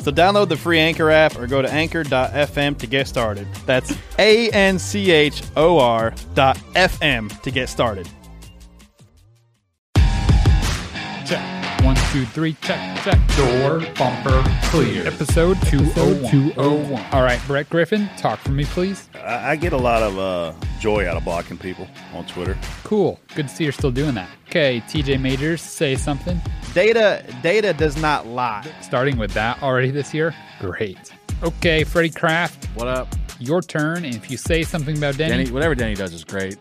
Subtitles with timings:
[0.00, 3.46] So download the free Anchor app or go to anchor.fm to get started.
[3.66, 8.08] That's A N C H O R dot FM to get started.
[11.26, 11.57] Check.
[11.84, 13.18] One, two, three, check, check.
[13.36, 15.06] Door bumper clear.
[15.06, 17.04] Episode 201.
[17.12, 19.08] All right, Brett Griffin, talk for me, please.
[19.14, 22.56] I, I get a lot of uh, joy out of blocking people on Twitter.
[22.84, 23.18] Cool.
[23.34, 24.28] Good to see you're still doing that.
[24.48, 26.40] Okay, TJ Majors, say something.
[26.74, 28.66] Data data does not lie.
[28.80, 30.34] Starting with that already this year?
[30.60, 30.98] Great.
[31.42, 33.14] Okay, Freddie Kraft, What up?
[33.40, 34.04] your turn.
[34.04, 36.58] And if you say something about Denny, Denny, whatever Denny does is great.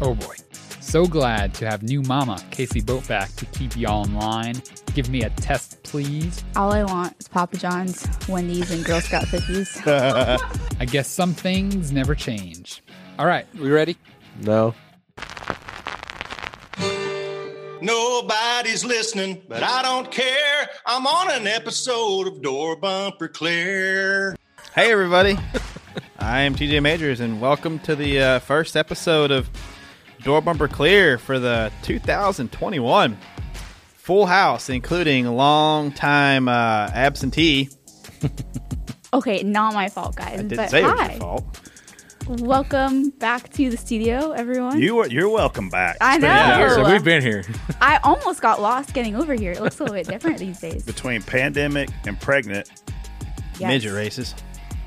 [0.00, 0.36] oh boy.
[0.80, 4.62] So glad to have new mama, Casey Boat, back to keep y'all in line.
[4.94, 6.42] Give me a test, please.
[6.56, 9.78] All I want is Papa John's, Wendy's, and Girl Scout cookies.
[9.86, 12.82] I guess some things never change.
[13.18, 13.98] All right, we ready?
[14.42, 14.74] No.
[17.82, 20.68] Nobody's listening, but I don't care.
[20.86, 24.34] I'm on an episode of Door Bumper Clear.
[24.74, 25.36] Hey everybody,
[26.18, 29.50] I am TJ Majors and welcome to the uh, first episode of
[30.22, 33.16] Door Bumper Clear for the 2021
[33.94, 37.68] Full House, including long-time uh, absentee.
[39.12, 40.34] Okay, not my fault, guys.
[40.34, 41.60] I didn't but say it was your fault.
[42.28, 44.78] Welcome back to the studio, everyone.
[44.80, 45.96] You are, you're welcome back.
[46.00, 46.58] I It's been know.
[46.58, 46.74] years.
[46.74, 47.42] So we've been here.
[47.80, 49.50] I almost got lost getting over here.
[49.50, 50.84] It looks a little bit different these days.
[50.84, 52.70] Between pandemic and pregnant,
[53.58, 53.66] Yes.
[53.66, 54.36] Midget races.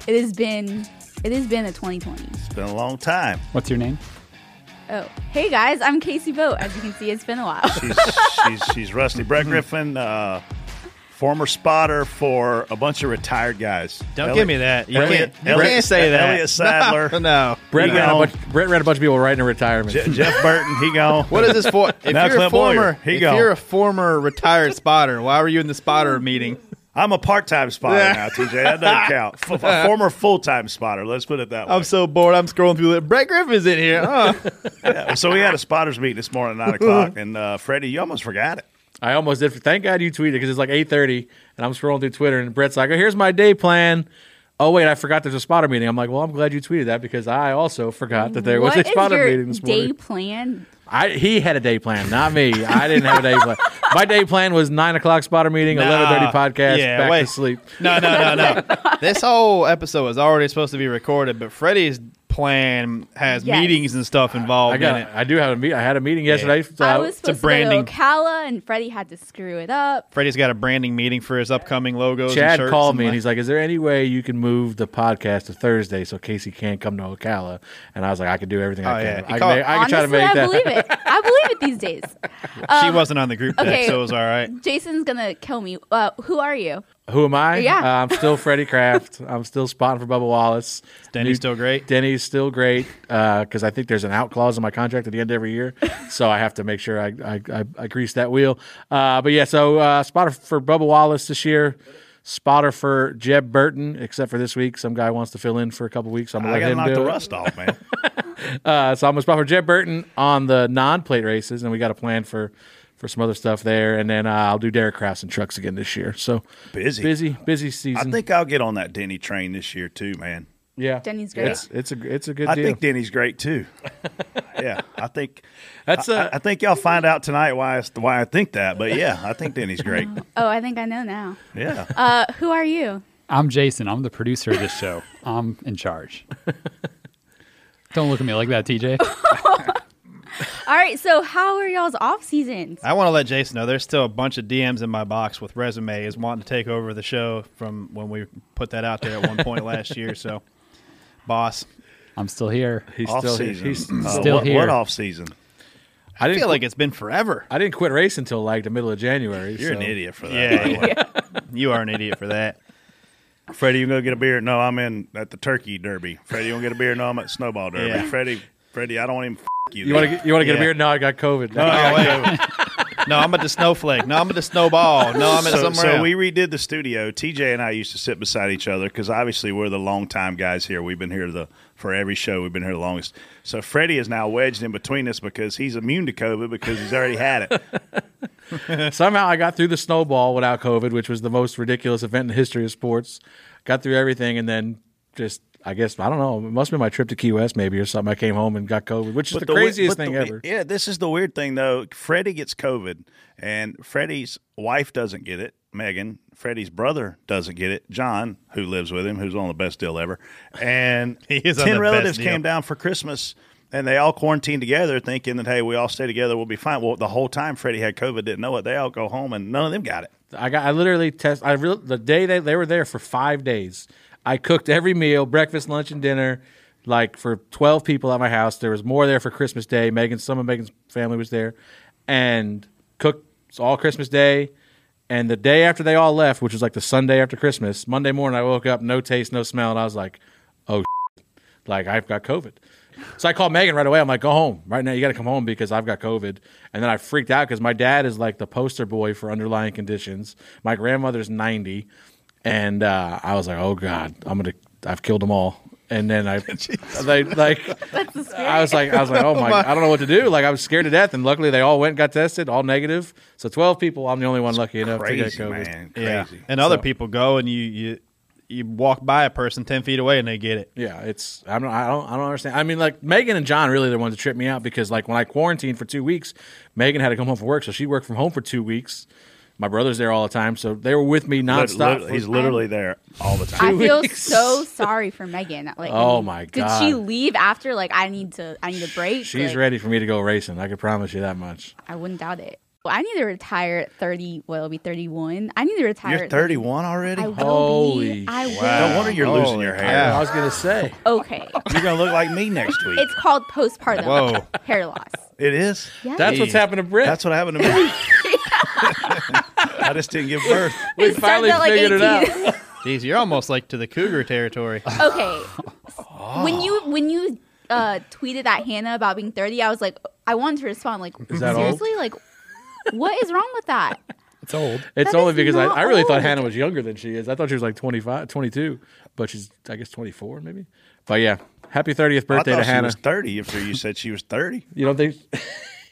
[0.08, 0.88] It has been.
[1.26, 2.24] It has been a 2020.
[2.24, 3.42] it's been a long time.
[3.52, 4.00] What's your name?
[4.96, 6.58] Oh, hey guys, I'm Casey Boat.
[6.60, 7.68] As you can see, it's been a while.
[7.68, 7.98] She's
[8.46, 10.40] she's, she's Rusty Brett Griffin, uh,
[11.10, 14.04] former spotter for a bunch of retired guys.
[14.14, 14.90] Don't Elliot- give me that.
[14.90, 16.30] You Elliot- can't, you Elliot- can't say that.
[16.30, 17.10] Elliott Sadler.
[17.14, 17.58] No, no.
[17.72, 19.94] Brett He ran, a bunch, Brett ran a bunch of people right into retirement.
[19.96, 21.24] Je- Jeff Burton, he gone.
[21.30, 21.90] What is this for?
[22.04, 23.36] If Now you're a Clint Bowyer, former, he if gone.
[23.38, 26.58] you're a former retired spotter, why were you in the spotter meeting?
[26.96, 28.52] I'm a part-time spotter now, TJ.
[28.52, 29.36] That doesn't count.
[29.50, 31.06] F- a former full-time spotter.
[31.08, 31.74] Let's put it that way.
[31.76, 32.36] I'm so bored.
[32.36, 33.08] I'm scrolling through it.
[33.08, 34.06] Brett Griffin's in here.
[34.06, 34.34] Huh?
[34.84, 37.90] Yeah, so we had a spotters meeting this morning at nine o'clock, and uh, Freddie,
[37.90, 38.66] you almost forgot it.
[39.02, 39.52] I almost did.
[39.54, 41.28] Thank God you tweeted because it's like eight thirty,
[41.58, 44.08] and I'm scrolling through Twitter, and Brett's like, "Oh, here's my day plan."
[44.60, 45.88] Oh wait, I forgot there's a spotter meeting.
[45.88, 48.76] I'm like, well, I'm glad you tweeted that because I also forgot that there was
[48.76, 49.88] What a is spotter your meeting this morning.
[49.88, 50.66] day plan?
[50.88, 52.64] I he had a day plan, not me.
[52.66, 53.58] I didn't have a day plan.
[53.94, 57.22] My day plan was nine o'clock spotter meeting, eleven thirty podcast, yeah, back wait.
[57.22, 57.60] to sleep.
[57.80, 58.76] No, no, no, no.
[59.02, 62.00] this whole episode was already supposed to be recorded, but Freddie's
[62.34, 63.60] plan has Yes.
[63.62, 64.96] meetings and stuff involved I got.
[64.96, 65.08] in it.
[65.14, 65.72] I do have a meet.
[65.74, 66.64] I had a meeting yesterday.
[66.64, 69.60] So I was a supposed branding- to go to Ocala, and Freddie had to screw
[69.60, 70.12] it up.
[70.14, 72.32] Freddie's got a branding meeting for his upcoming logos.
[72.32, 74.78] and Chad shirts called me and he's like, "Is there any way you can move
[74.78, 77.60] the podcast to Thursday so Casey can't come to Ocala?"
[77.94, 79.16] And I was like, "I can do everything Oh, I yeah.
[79.22, 79.26] can.
[79.26, 80.86] He I can, make, I can try to Honestly, make I that." believe it.
[81.06, 82.04] I believe it these days.
[82.82, 83.86] she wasn't on the group text, okay.
[83.88, 84.50] so it was all right.
[84.64, 85.78] Jason's gonna kill me.
[85.92, 86.84] Uh, who are you?
[87.12, 87.58] Who am I?
[87.58, 87.80] Yeah.
[87.80, 89.20] Uh, I'm still Freddie Kraft.
[89.28, 90.82] I'm still spotting for Bubba Wallace.
[91.12, 91.86] Denny's New- still great?
[91.86, 95.20] Denny's still great because I think there's an out clause in my contract at the
[95.20, 95.74] end of every year,
[96.10, 98.58] so I have to make sure I I, I, I grease that wheel.
[98.90, 101.76] Uh, but yeah, so uh, spotter for Bubba Wallace this year.
[102.26, 105.84] Spotter for Jeb Burton, except for this week, some guy wants to fill in for
[105.86, 106.32] a couple weeks.
[106.32, 107.06] So I'm gonna I let him knock do the it.
[107.06, 107.76] rust off, man.
[108.66, 111.92] Uh, so I'm gonna spot for Jeb Burton on the non-plate races, and we got
[111.92, 112.52] a plan for
[113.04, 114.00] for some other stuff there.
[114.00, 116.14] And then uh, I'll do Derek Kraus and trucks again this year.
[116.14, 116.42] So
[116.72, 117.04] Busy.
[117.04, 118.08] busy, busy season.
[118.08, 120.48] I think I'll get on that Denny train this year too, man.
[120.78, 121.50] yeah, Denny's great.
[121.50, 122.64] It's, it's a it's a good I deal.
[122.64, 123.66] think Denny's great too.
[124.58, 125.44] yeah, I think
[125.86, 128.78] That's I, uh, I think y'all find out tonight why I, why I think that.
[128.80, 130.08] But yeah, I think Denny's great.
[130.38, 131.36] Oh, I think I know now.
[131.54, 131.86] Yeah.
[131.96, 133.04] Uh, who are you?
[133.30, 133.88] I'm Jason.
[133.90, 135.04] I'm the producer of this show.
[135.24, 136.26] I'm in charge.
[137.94, 138.98] Don't look at me like that, TJ.
[140.68, 141.00] All right.
[141.00, 142.80] So, how are y'all's off seasons?
[142.84, 145.40] I want to let Jason know there's still a bunch of DMs in my box
[145.42, 148.26] with resumes wanting to take over the show from when we
[148.56, 150.16] put that out there at one point last year.
[150.16, 150.42] So,
[151.28, 151.66] boss,
[152.18, 152.84] I'm still here.
[152.96, 153.66] he's off still season.
[153.68, 154.56] he's Uh, Still what, here.
[154.58, 155.28] What off season?
[156.20, 157.46] I I didn't feel qu- like it's been forever.
[157.50, 159.56] I didn't quit racing until like the middle of January.
[159.56, 160.34] You're an idiot for that.
[160.34, 160.94] Yeah, by the way.
[160.98, 161.40] yeah.
[161.52, 162.60] you are an idiot for that.
[163.52, 164.40] Freddie, you gonna get a beer?
[164.40, 166.18] No, I'm in at the Turkey Derby.
[166.26, 166.96] Freddie, you gonna get a beer?
[166.96, 167.88] No, I'm at Snowball Derby.
[167.90, 168.04] Yeah.
[168.10, 168.42] Freddie,
[168.72, 169.38] Freddie, I don't even
[169.74, 169.86] f- you.
[169.86, 170.62] You want to get, you want to get Yeah.
[170.62, 170.74] a beer?
[170.74, 171.52] No, I got COVID.
[171.58, 173.08] Oh, wait.
[173.08, 174.06] no, I'm at the snowflake.
[174.08, 175.14] No, I'm at the snowball.
[175.14, 176.02] No, I'm at so, somewhere so else.
[176.02, 177.12] we redid the studio.
[177.12, 180.36] TJ and I used to sit beside each other because obviously we're the long time
[180.36, 180.82] guys here.
[180.82, 182.42] We've been here the for every show.
[182.44, 183.16] We've been here the longest.
[183.44, 186.94] So Freddie is now wedged in between us because he's immune to COVID because he's
[186.94, 188.94] already had it.
[188.94, 192.28] Somehow I got through the snowball without COVID, which was the most ridiculous event in
[192.28, 193.20] the history of sports.
[193.66, 194.80] Got through everything, and then
[195.16, 196.38] just I guess I don't know.
[196.40, 198.12] It must have been my trip to Key West, maybe or something.
[198.12, 200.42] I came home and got COVID, which is the, we- craziest but thing the- ever.
[200.44, 201.86] Yeah, this is the weird thing though.
[201.92, 203.06] Freddie gets COVID,
[203.38, 205.56] and Freddie's wife doesn't get it.
[205.76, 207.90] Megan, Freddie's brother doesn't get it.
[207.90, 210.20] John, who lives with him, who's on the best deal ever,
[210.62, 212.28] and He is on ten the best relatives deal.
[212.28, 213.36] came down for Christmas.
[213.76, 216.80] And they all quarantined together, thinking that hey, we all stay together, we'll be fine.
[216.80, 218.62] Well, the whole time Freddie had COVID, didn't know it.
[218.62, 220.12] They all go home, and none of them got it.
[220.38, 221.44] I got I literally test.
[221.44, 223.88] I real the day they they were there for five days.
[224.26, 226.42] I cooked every meal, breakfast, lunch, and dinner,
[226.86, 228.58] like for twelve people at my house.
[228.58, 229.92] There was more there for Christmas Day.
[229.92, 231.56] Megan, some of Megan's family was there,
[232.08, 232.68] and
[232.98, 233.26] cooked
[233.60, 234.52] all Christmas Day.
[235.10, 238.12] And the day after they all left, which was like the Sunday after Christmas, Monday
[238.12, 240.20] morning, I woke up, no taste, no smell, and I was like,
[240.68, 240.84] "Oh,
[241.18, 241.26] shit.
[241.68, 242.54] like I've got COVID."
[243.18, 244.00] So I called Megan right away.
[244.00, 244.92] I'm like, "Go home right now.
[244.92, 246.38] You got to come home because I've got COVID."
[246.74, 249.74] And then I freaked out because my dad is like the poster boy for underlying
[249.74, 250.36] conditions.
[250.64, 251.88] My grandmother's 90,
[252.44, 254.54] and uh, I was like, "Oh God, I'm gonna,
[254.86, 255.60] I've killed them all."
[255.90, 256.38] And then I,
[257.04, 257.60] they, like,
[257.92, 258.40] That's the spirit.
[258.50, 260.46] I was like, I was like, "Oh my, I don't know what to do." Like
[260.46, 263.14] I was scared to death, and luckily they all went and got tested, all negative.
[263.38, 264.08] So 12 people.
[264.08, 265.66] I'm the only one lucky enough to get Crazy COVID.
[265.66, 266.44] man, yeah, crazy.
[266.48, 268.00] and other So- people go and you you
[268.50, 270.72] you walk by a person ten feet away and they get it.
[270.76, 272.56] Yeah, it's I don't I don't I don't understand.
[272.56, 275.08] I mean, like Megan and John really the ones that tripped me out because like
[275.08, 276.34] when I quarantined for two weeks,
[276.76, 279.06] Megan had to come home from work, so she worked from home for two weeks.
[279.60, 282.02] My brother's there all the time, so they were with me Lit- nonstop.
[282.02, 283.76] lit- he's literally um, there all the time.
[283.76, 285.72] I feel so sorry for Megan.
[285.78, 287.76] Like, Oh my god, Did she leave after?
[287.76, 288.58] Like, I need to.
[288.64, 289.26] I need a break.
[289.26, 290.60] She's Like, ready for me to go racing.
[290.60, 291.76] I can promise you that much.
[291.88, 292.60] I wouldn't doubt it.
[292.84, 294.44] Well, I need to retire at thirty.
[294.46, 295.52] Well, it'll be thirty-one.
[295.56, 296.18] I need to retire.
[296.18, 297.22] You're 31 already.
[297.22, 298.28] I will Holy be.
[298.28, 298.62] I will.
[298.62, 299.82] No wonder you're losing Holy your cow.
[299.84, 300.12] hair.
[300.14, 300.92] I was gonna say.
[301.06, 303.00] Okay, You're gonna look like me next week.
[303.00, 304.48] it's called postpartum Whoa.
[304.66, 305.08] hair loss.
[305.38, 305.90] it is.
[306.04, 306.18] Yeah.
[306.18, 307.06] That's what's happened to Britt.
[307.06, 307.92] That's what happened to me.
[309.84, 310.74] I just didn't give birth.
[310.98, 312.56] we It finally started like, figured it out.
[312.84, 314.82] Jeez, you're almost like to the cougar territory.
[315.02, 315.42] okay.
[316.44, 317.38] When you when you
[317.70, 321.14] uh, tweeted at Hannah about being thirty, I was like, I wanted to respond like,
[321.30, 321.64] Is that old?
[321.80, 322.14] seriously, like,
[322.92, 324.00] what is wrong with that?
[324.42, 324.82] It's old.
[324.98, 326.22] It's That only because I, I really thought.
[326.22, 327.30] Hannah was younger than she is.
[327.30, 328.80] I thought she was like 25, 22,
[329.16, 330.66] but she's I guess 24 maybe.
[331.06, 331.38] But yeah,
[331.70, 332.88] happy 30th I birthday thought to she Hannah.
[332.88, 334.66] was 30 after you said she was 30.
[334.74, 335.16] You don't think?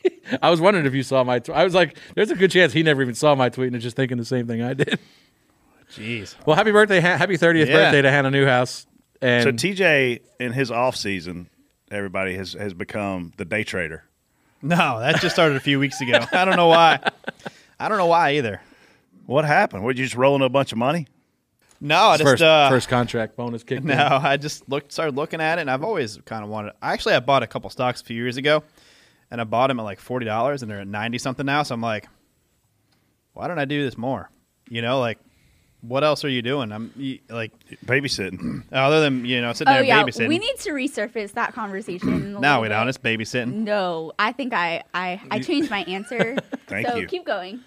[0.41, 1.39] I was wondering if you saw my.
[1.39, 3.75] Tw- I was like, "There's a good chance he never even saw my tweet and
[3.75, 4.99] is just thinking the same thing I did."
[5.93, 6.35] Jeez.
[6.45, 7.73] Well, happy birthday, ha- happy 30th Yeah.
[7.73, 8.85] birthday to Hannah Newhouse.
[9.21, 11.49] And So TJ in his off season,
[11.91, 14.03] everybody has has become the day trader.
[14.61, 16.19] No, that just started a few weeks ago.
[16.31, 16.99] I don't know why.
[17.79, 18.61] I don't know why either.
[19.25, 19.83] What happened?
[19.83, 21.07] Were you just rolling a bunch of money?
[21.83, 23.83] No, I just first, uh, first contract bonus kicked.
[23.83, 23.99] No, in.
[23.99, 26.73] I just looked, started looking at it, and I've always kind of wanted.
[26.81, 28.63] I actually I bought a couple stocks a few years ago,
[29.31, 31.63] and I bought them at like forty dollars, and they're at ninety something now.
[31.63, 32.07] So I'm like,
[33.33, 34.29] why don't I do this more?
[34.69, 35.17] You know, like,
[35.81, 36.71] what else are you doing?
[36.71, 37.51] I'm you, like,
[37.85, 38.63] Babysitting.
[38.71, 40.27] other than you know sitting Oh there yeah, babysitting.
[40.27, 42.09] we need to resurface that conversation.
[42.09, 42.87] a no, little we don't.
[42.89, 43.53] It's babysitting.
[43.53, 46.35] No, I think I I, I changed my answer.
[46.67, 47.07] Thank so you.
[47.07, 47.61] keep going.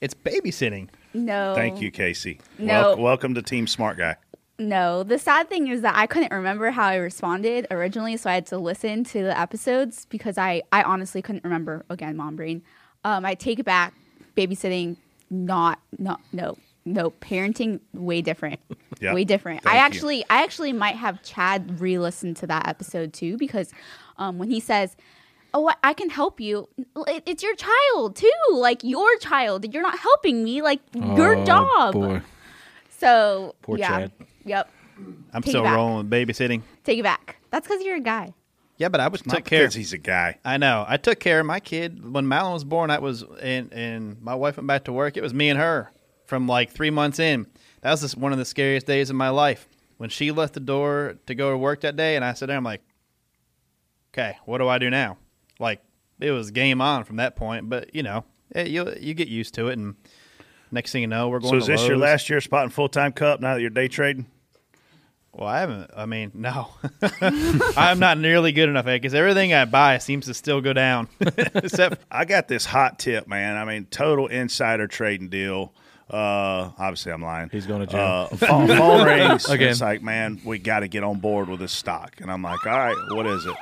[0.00, 0.88] It's babysitting.
[1.14, 1.54] No.
[1.56, 2.40] Thank you, Casey.
[2.58, 2.94] No.
[2.94, 4.14] Wel- welcome to Team Smart Guy.
[4.58, 5.02] No.
[5.02, 8.46] The sad thing is that I couldn't remember how I responded originally, so I had
[8.46, 11.84] to listen to the episodes because I, I honestly couldn't remember.
[11.90, 12.62] Again, mom brain.
[13.04, 13.94] Um, I take it back.
[14.36, 14.96] Babysitting,
[15.30, 18.60] not not no no parenting way different.
[19.00, 19.14] Yeah.
[19.14, 19.62] Way different.
[19.62, 19.84] Thank I you.
[19.84, 23.70] actually I actually might have Chad re-listen to that episode too because
[24.16, 24.96] um, when he says.
[25.54, 26.68] Oh, I- can help you.
[27.06, 29.72] It- It's your child too, like your child.
[29.72, 31.92] You're not helping me, like your Oh, job.
[31.94, 32.20] Boy.
[32.90, 34.12] So Poor yeah, Chad.
[34.48, 34.70] Yep.
[35.32, 35.76] I'm Take still back.
[35.76, 36.62] rolling with babysitting.
[36.84, 37.36] Take it back.
[37.50, 38.34] That's because you're a guy.
[38.78, 39.60] Yeah, but I was Not took care.
[39.60, 40.38] because he's a guy.
[40.44, 40.84] I know.
[40.88, 42.90] I took care of my kid when Malin was born.
[42.90, 45.16] I was and and my wife went back to work.
[45.16, 45.90] It was me and her
[46.26, 47.46] from like three months in.
[47.82, 49.68] That was just one of the scariest days of my life.
[49.98, 52.62] When she left the door to go to work that day, and I said, I'm
[52.62, 52.82] like,
[54.14, 55.16] okay, what do I do now?
[55.58, 55.80] Like
[56.20, 57.68] it was game on from that point.
[57.68, 58.24] But you know,
[58.54, 59.96] eh, you you get used to it, and
[60.70, 61.52] next thing you know, we're going.
[61.54, 62.02] To So is to this your Lowe's.
[62.10, 64.26] last year spotting full time cup now that you're day trading?
[65.38, 65.92] Well, I haven't.
[65.96, 66.70] I mean, no,
[67.76, 70.72] I'm not nearly good enough at it because everything I buy seems to still go
[70.72, 71.06] down.
[71.20, 73.56] Except, I got this hot tip, man.
[73.56, 75.72] I mean, total insider trading deal.
[76.10, 77.50] Uh, obviously, I'm lying.
[77.50, 78.28] He's going to jail.
[78.32, 79.48] Uh, phone, phone rings.
[79.48, 79.68] Again.
[79.68, 82.20] It's like, man, we got to get on board with this stock.
[82.20, 83.54] And I'm like, all right, what is it?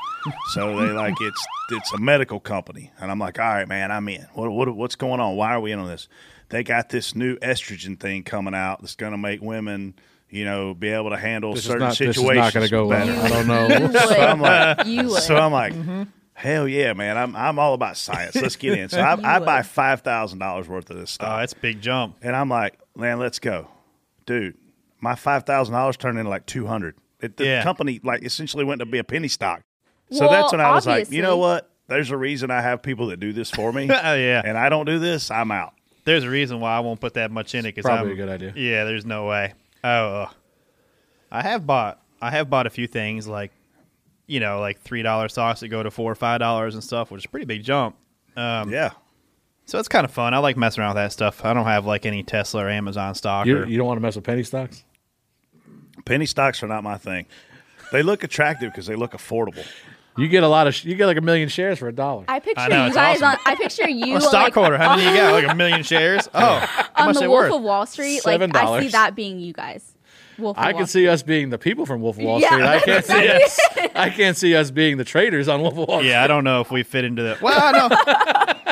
[0.54, 4.08] So they like it's it's a medical company, and I'm like, all right, man, I'm
[4.08, 4.26] in.
[4.32, 5.36] What, what what's going on?
[5.36, 6.08] Why are we in on this?
[6.48, 9.94] They got this new estrogen thing coming out that's going to make women,
[10.30, 12.70] you know, be able to handle This is certain not, this is not going to
[12.70, 13.06] go well.
[13.06, 13.20] better.
[13.20, 13.46] I don't
[13.92, 13.98] know.
[14.00, 17.16] So I'm like, so I'm like, hell yeah, man!
[17.16, 18.34] I'm I'm all about science.
[18.34, 18.88] Let's get in.
[18.88, 21.26] So I, I buy five thousand dollars worth of this stuff.
[21.26, 22.16] oh, stuff, that's a big jump.
[22.22, 23.68] and I'm like, man, let's go,
[24.26, 24.56] dude.
[25.00, 26.96] My five thousand dollars turned into like two hundred.
[27.20, 27.62] The Yeah.
[27.62, 29.62] company like essentially went to be a penny stock.
[30.10, 31.70] So Well, that's when I was like, you know what?
[31.88, 34.68] There's a reason I have people that do this for me, Oh yeah, and I
[34.68, 35.30] don't do this.
[35.30, 35.72] I'm out.
[36.04, 37.72] there's a reason why I won't put that much in it.
[37.72, 38.52] Cause Probably I'm- a good idea.
[38.56, 39.54] Yeah, there's no way.
[39.86, 40.34] Oh, ugh.
[41.30, 42.02] I have bought.
[42.20, 43.52] I have bought a few things like,
[44.26, 47.10] you know, like three dollar stocks that go to four or five dollars and stuff,
[47.10, 47.96] which is a pretty big jump.
[48.36, 48.90] Um, Yeah.
[49.68, 50.32] So it's kind of fun.
[50.32, 51.44] I like messing around with that stuff.
[51.44, 53.46] I don't have like any Tesla or Amazon stock.
[53.46, 54.84] You, or, you don't want to mess with penny stocks?
[56.04, 57.26] Penny stocks are not my thing.
[57.90, 59.66] They look attractive because they look affordable.
[60.18, 60.74] You get a lot of.
[60.74, 62.24] sh- You get like a million shares for a dollar.
[62.28, 63.40] I picture I know, you it's guys awesome.
[63.46, 63.52] on.
[63.52, 64.78] I picture you I'm a stockholder.
[64.78, 65.32] How many you got?
[65.42, 66.28] Like a million shares?
[66.34, 67.52] Oh, how on much the they Wolf worth?
[67.54, 68.24] of Wall Street.
[68.24, 68.80] Like I $7.
[68.82, 69.92] see that being you guys.
[70.38, 72.48] Wolf of I Wall can see us being the people from Wolf of Wall Yeah.
[72.48, 72.62] Street.
[72.64, 73.60] I can't see us.
[73.94, 76.10] I can't see us being the traders on Wolf of Wall Street.
[76.10, 77.40] Yeah, I don't know if we fit into that.
[77.42, 78.64] Well, I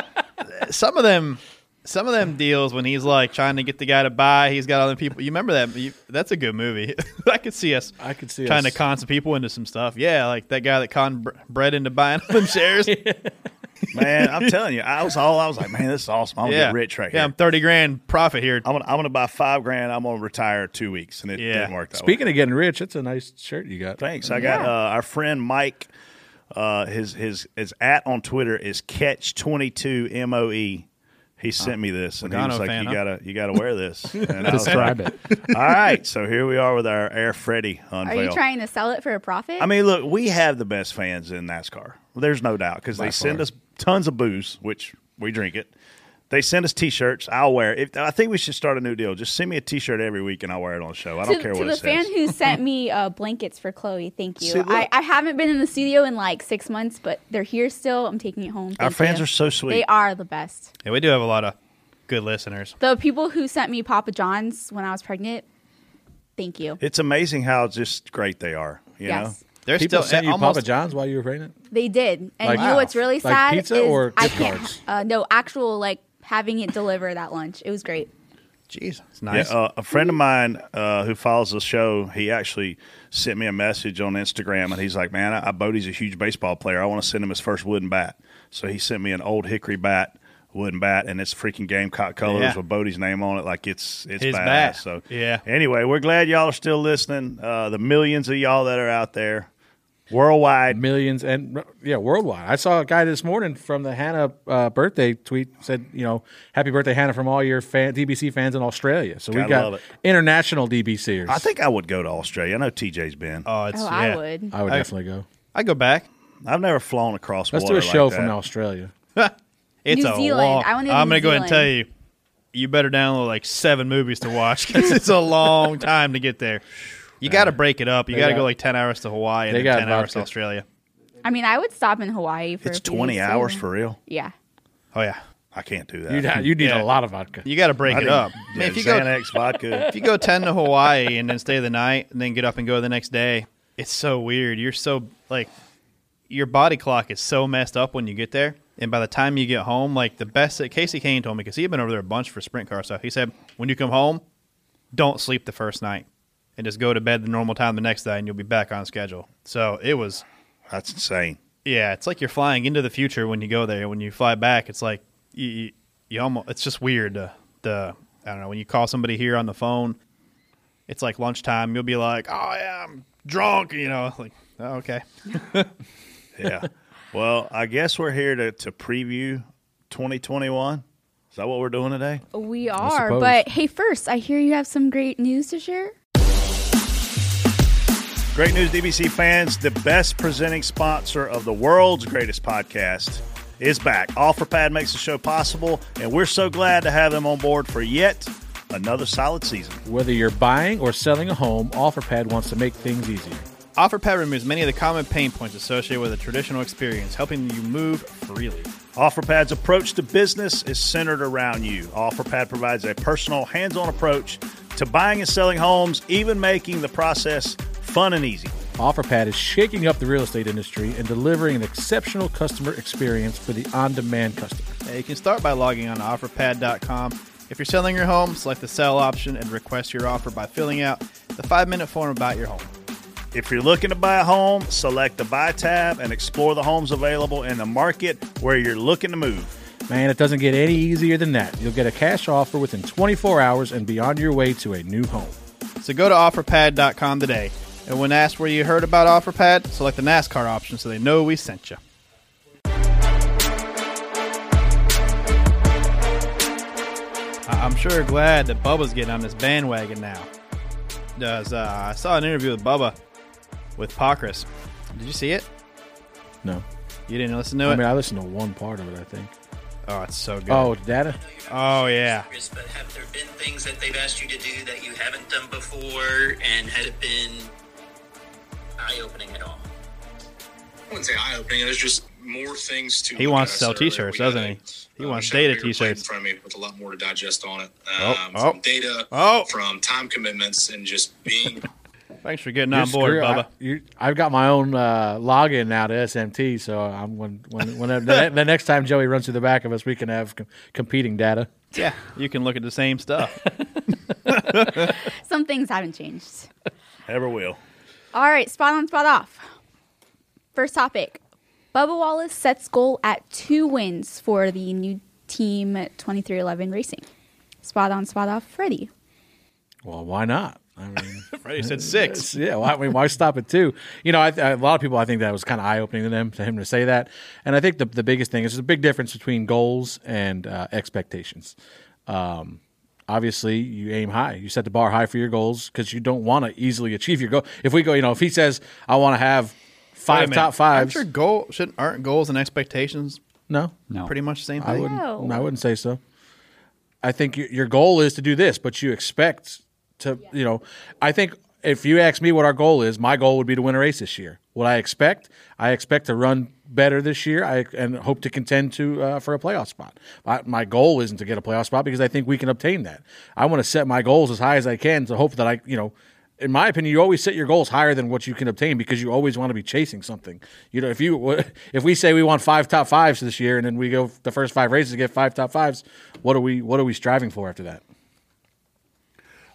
[0.61, 1.37] know some of them.
[1.85, 4.65] Some of them deals when he's like trying to get the guy to buy, he's
[4.65, 5.21] got other people.
[5.21, 5.75] You remember that?
[5.75, 6.95] You, that's a good movie.
[7.31, 8.71] I could see us I could see trying us.
[8.73, 9.95] to con some people into some stuff.
[9.95, 12.87] Yeah, like that guy that con Bre- Brett into buying them shares.
[12.87, 12.95] yeah,
[13.93, 16.39] Man, I'm telling you, I was all I was like, man, this is awesome.
[16.39, 17.19] I'm gonna get rich right yeah, here.
[17.19, 18.55] Yeah, I'm thirty grand profit here.
[18.65, 19.91] I'm gonna, I'm gonna buy five grand.
[19.91, 21.53] I'm gonna retire two weeks, and it Yeah.
[21.59, 22.05] didn't work that way.
[22.05, 23.99] Speaking of getting rich, it's a nice shirt you got.
[23.99, 24.31] Thanks.
[24.31, 24.67] I got Yeah.
[24.67, 25.87] uh, our friend Mike.
[26.55, 30.87] Uh, his his his at on Twitter is catch twenty two m o e.
[31.37, 32.93] He sent me this, and he was like, fan, "You huh?
[32.93, 35.39] gotta you gotta wear this." And I was Describe like, it.
[35.55, 38.23] All right, so here we are with our Air Freddy Are unveil.
[38.23, 39.61] you trying to sell it for a profit?
[39.61, 41.93] I mean, look, we have the best fans in NASCAR.
[42.15, 45.73] There's no doubt because they send us tons of booze, which we drink it.
[46.35, 47.29] They send us T-shirts.
[47.31, 47.79] I'll wear it.
[47.79, 49.15] If, I think we should start a new deal.
[49.15, 51.17] Just send me a T-shirt every week, and I'll wear it on the show.
[51.17, 52.13] I don't care to what the it fan says.
[52.13, 54.49] who sent me uh, blankets for Chloe, thank you.
[54.49, 54.69] See, look.
[54.69, 58.05] I, I haven't been in the studio in like six months, but they're here still.
[58.05, 58.75] I'm taking it home.
[58.81, 59.23] Our fans you.
[59.23, 59.75] are so sweet.
[59.75, 60.77] They are the best.
[60.85, 61.53] Yeah, we do have a lot of
[62.07, 62.75] good listeners.
[62.79, 65.45] The people who sent me Papa John's when I was pregnant,
[66.35, 66.77] thank you.
[66.81, 68.81] It's amazing how just great they are.
[68.99, 69.25] You yes.
[69.25, 71.55] know, They're People still sent you almost, Papa John's while you were pregnant.
[71.71, 72.31] They did.
[72.39, 74.57] And Like- you know what's really Like sad pizza is or I can't.
[74.57, 74.81] cards?
[74.85, 77.61] Uh, no, actual like having it deliver that lunch.
[77.65, 78.09] It was great.
[78.69, 79.51] Jeez, it's nice.
[79.51, 82.77] Yeah, uh, a friend of mine uh, who follows the show, he actually
[83.11, 86.17] sent me a message on Instagram, and he's like, "Man, I, I Bodie's a huge
[86.17, 86.81] baseball player.
[86.81, 88.17] I want to send him his first wooden bat."
[88.49, 90.17] So he sent me an old hickory bat,
[90.51, 92.55] wooden bat, and it's freaking Gamecock colors Yeah.
[92.57, 93.45] with Bodie's name on it.
[93.45, 94.45] Like it's it's His badass.
[94.45, 94.75] bat.
[94.77, 95.41] So Yeah.
[95.45, 97.37] Anyway, we're glad y'all are still listening.
[97.39, 99.51] Uh, the millions of y'all that are out there,
[100.11, 100.77] worldwide.
[100.77, 102.47] Millions and yeah, worldwide.
[102.49, 106.23] I saw a guy this morning from the Hannah uh, birthday tweet said, you know,
[106.53, 109.19] happy birthday Hannah from all your fan, DBC fans in Australia.
[109.19, 109.81] So we Gotta got love it.
[110.03, 111.29] international DBCers.
[111.29, 112.55] I think I would go to Australia.
[112.55, 113.43] I know TJ's been.
[113.45, 113.89] oh, it's Oh, yeah.
[113.91, 114.49] I would.
[114.53, 115.25] I would I- definitely go.
[115.53, 116.05] I go back.
[116.45, 118.29] I've never flown across Let's do a show like from.
[118.29, 118.91] Australia.
[119.85, 120.47] It's New a Zealand.
[120.49, 120.63] long.
[120.65, 121.85] I wanna do I'm gonna go ahead and tell you,
[122.53, 126.39] you better download like seven movies to watch because it's a long time to get
[126.39, 126.61] there.
[127.25, 128.09] You got to break it up.
[128.09, 130.11] You got to go like ten hours to Hawaii and they then got ten hours
[130.13, 130.23] to vodka.
[130.23, 130.65] Australia.
[131.23, 133.59] I mean, I would stop in Hawaii for It's a few 20 days, hours too.
[133.59, 133.99] for real.
[134.05, 134.31] Yeah.
[134.95, 135.19] Oh yeah,
[135.55, 136.11] I can't do that.
[136.13, 136.81] You'd, ha- you'd need Yeah.
[136.81, 137.41] a lot of vodka.
[137.45, 138.31] you got to break I it think- up.
[138.33, 139.87] yeah, I mean, if you go Xanax vodka.
[139.89, 142.57] if you go 10 to Hawaii and then stay the night and then get up
[142.57, 144.59] and go the next day, it's so weird.
[144.59, 145.49] You're so like
[146.27, 148.55] your body clock is so messed up when you get there.
[148.77, 151.43] And by the time you get home, like the best that Kasey Kahne told me,
[151.43, 153.01] because he had been over there a bunch for sprint car stuff.
[153.01, 154.21] He said, when you come home,
[154.93, 156.05] don't sleep the first night
[156.57, 158.71] and just go to bed the normal time the next day and you'll be back
[158.71, 159.27] on schedule.
[159.43, 160.23] So it was,
[160.71, 161.37] That's insane.
[161.65, 163.89] yeah, it's like you're flying into the future when you go there.
[163.89, 165.01] When you fly back, it's like
[165.33, 165.71] you, you,
[166.09, 167.15] you almost, it's just weird.
[167.15, 167.31] The,
[167.61, 167.95] the,
[168.25, 169.95] I don't know, when you call somebody here on the phone,
[170.87, 171.73] it's like lunchtime.
[171.75, 175.01] You'll be like, oh, yeah, I'm drunk, you know, like, oh, okay.
[176.37, 176.67] Yeah.
[177.13, 179.41] well, I guess we're here to, to preview
[179.89, 180.83] 2021.
[181.31, 182.21] Is that what we're doing today?
[182.33, 183.09] We are.
[183.19, 185.91] But hey, first, I hear you have some great news to share.
[188.35, 189.57] Great news, DBC fans.
[189.57, 193.21] The best presenting sponsor of the world's greatest podcast
[193.61, 194.09] is back.
[194.09, 197.81] OfferPad makes the show possible, and we're so glad to have them on board for
[197.81, 198.27] yet
[198.71, 199.73] another solid season.
[199.89, 203.37] Whether you're buying or selling a home, OfferPad wants to make things easier.
[203.77, 207.61] OfferPad removes many of the common pain points associated with a traditional experience, helping you
[207.61, 208.63] move freely.
[208.95, 211.85] OfferPad's approach to business is centered around you.
[211.85, 214.39] OfferPad provides a personal, hands on approach
[214.75, 218.49] to buying and selling homes, even making the process fun and easy.
[218.73, 223.53] OfferPad is shaking up the real estate industry and delivering an exceptional customer experience for
[223.53, 224.69] the on demand customer.
[224.85, 227.13] Now, you can start by logging on to offerpad.com.
[227.49, 230.81] If you're selling your home, select the sell option and request your offer by filling
[230.81, 232.61] out the five minute form about your home.
[233.33, 236.91] If you're looking to buy a home, select the Buy tab and explore the homes
[236.91, 239.45] available in the market where you're looking to move.
[239.89, 241.59] Man, it doesn't get any easier than that.
[241.61, 244.83] You'll get a cash offer within 24 hours and be on your way to a
[244.83, 245.29] new home.
[245.81, 247.51] So go to offerpad.com today.
[247.87, 251.23] And when asked where you heard about OfferPad, select the NASCAR option so they know
[251.23, 251.77] we sent you.
[257.47, 260.21] I'm sure glad that Bubba's getting on this bandwagon now.
[261.17, 262.95] Does uh, I saw an interview with Bubba
[263.77, 264.45] with Pockrass.
[264.97, 265.47] Did you see it?
[266.43, 266.63] No.
[267.07, 267.73] You didn't listen to I it?
[267.73, 269.27] I mean, I listened to one part of it, I think.
[269.87, 270.49] oh, it's so good.
[270.51, 271.15] Oh, data?
[271.51, 272.23] oh yeah.
[272.53, 275.47] But have there been things that they've asked you to do that you haven't done
[275.49, 277.31] before, and has it been
[278.79, 279.57] eye-opening at all?
[279.59, 281.65] I wouldn't say eye opening.
[281.65, 283.15] There's just more things to.
[283.15, 284.59] He wants to sell us that are- T-shirts, doesn't he?
[284.97, 286.01] He uh, wants data T-shirts.
[286.01, 287.69] in front of me with a lot more to digest on it.
[287.99, 288.51] Oh, Um, oh.
[288.51, 289.43] From data, Oh.
[289.49, 291.61] from time commitments, and just being.
[292.23, 293.43] Thanks for getting You're on board, screw- Bubba.
[293.45, 297.77] I, you, I've got my own uh, login now to SMT, so I'm when when,
[297.77, 300.35] when the, the next time Joey runs through the back of us, we can have
[300.35, 301.47] com- competing data.
[301.75, 303.37] yeah, you can look at the same stuff.
[305.23, 306.47] Some things haven't changed.
[307.07, 307.57] Ever will.
[308.15, 309.37] All right, spot on, spot off.
[310.53, 311.21] First topic.
[311.75, 317.01] Bubba Wallace sets goal at two wins for the new team 23XI Racing.
[317.61, 318.89] Spot on, spot off, Freddie.
[319.83, 320.61] Well, why not?
[320.77, 322.33] I mean, Freddie said six.
[322.33, 322.55] yeah.
[322.55, 323.73] Why, I mean, why stop at two?
[324.05, 325.79] You know, I, I, a lot of people I think that was kind of eye
[325.79, 327.09] opening to them to him to say that,
[327.43, 330.47] and I think the the biggest thing is there's a big difference between goals and
[330.47, 331.57] uh, expectations.
[332.07, 332.61] Um,
[333.07, 334.35] obviously, you aim high.
[334.35, 337.21] You set the bar high for your goals because you don't want to easily achieve
[337.21, 337.45] your goal.
[337.63, 339.53] If we go, you know, if he says I want to have
[339.93, 344.05] five top fives, Aren't your goal shouldn't aren't goals and expectations no, No.
[344.07, 344.71] pretty much the same thing.
[344.71, 344.99] I wouldn't.
[344.99, 345.29] No.
[345.31, 345.99] I wouldn't say so.
[347.03, 349.61] I think your, your goal is to do this, but you expect
[349.99, 350.17] to.
[350.33, 350.61] You know,
[351.01, 353.61] I think if you ask me what our goal is, my goal would be to
[353.61, 354.39] win a race this year.
[354.53, 357.43] What I expect, I expect to run better this year.
[357.43, 359.97] I and hope to contend to uh, for a playoff spot.
[360.25, 362.83] My, my goal isn't to get a playoff spot because I think we can obtain
[362.83, 363.01] that.
[363.35, 365.61] I want to set my goals as high as I can to hope that I,
[365.65, 365.93] you know.
[366.37, 369.01] In my opinion, you always set your goals higher than what you can obtain because
[369.01, 370.41] you always want to be chasing something.
[370.69, 371.29] You know, if you
[371.73, 374.31] if we say we want five top fives this year and then we go the
[374.31, 375.85] first five races to get five top fives,
[376.23, 377.83] what are we what are we striving for after that?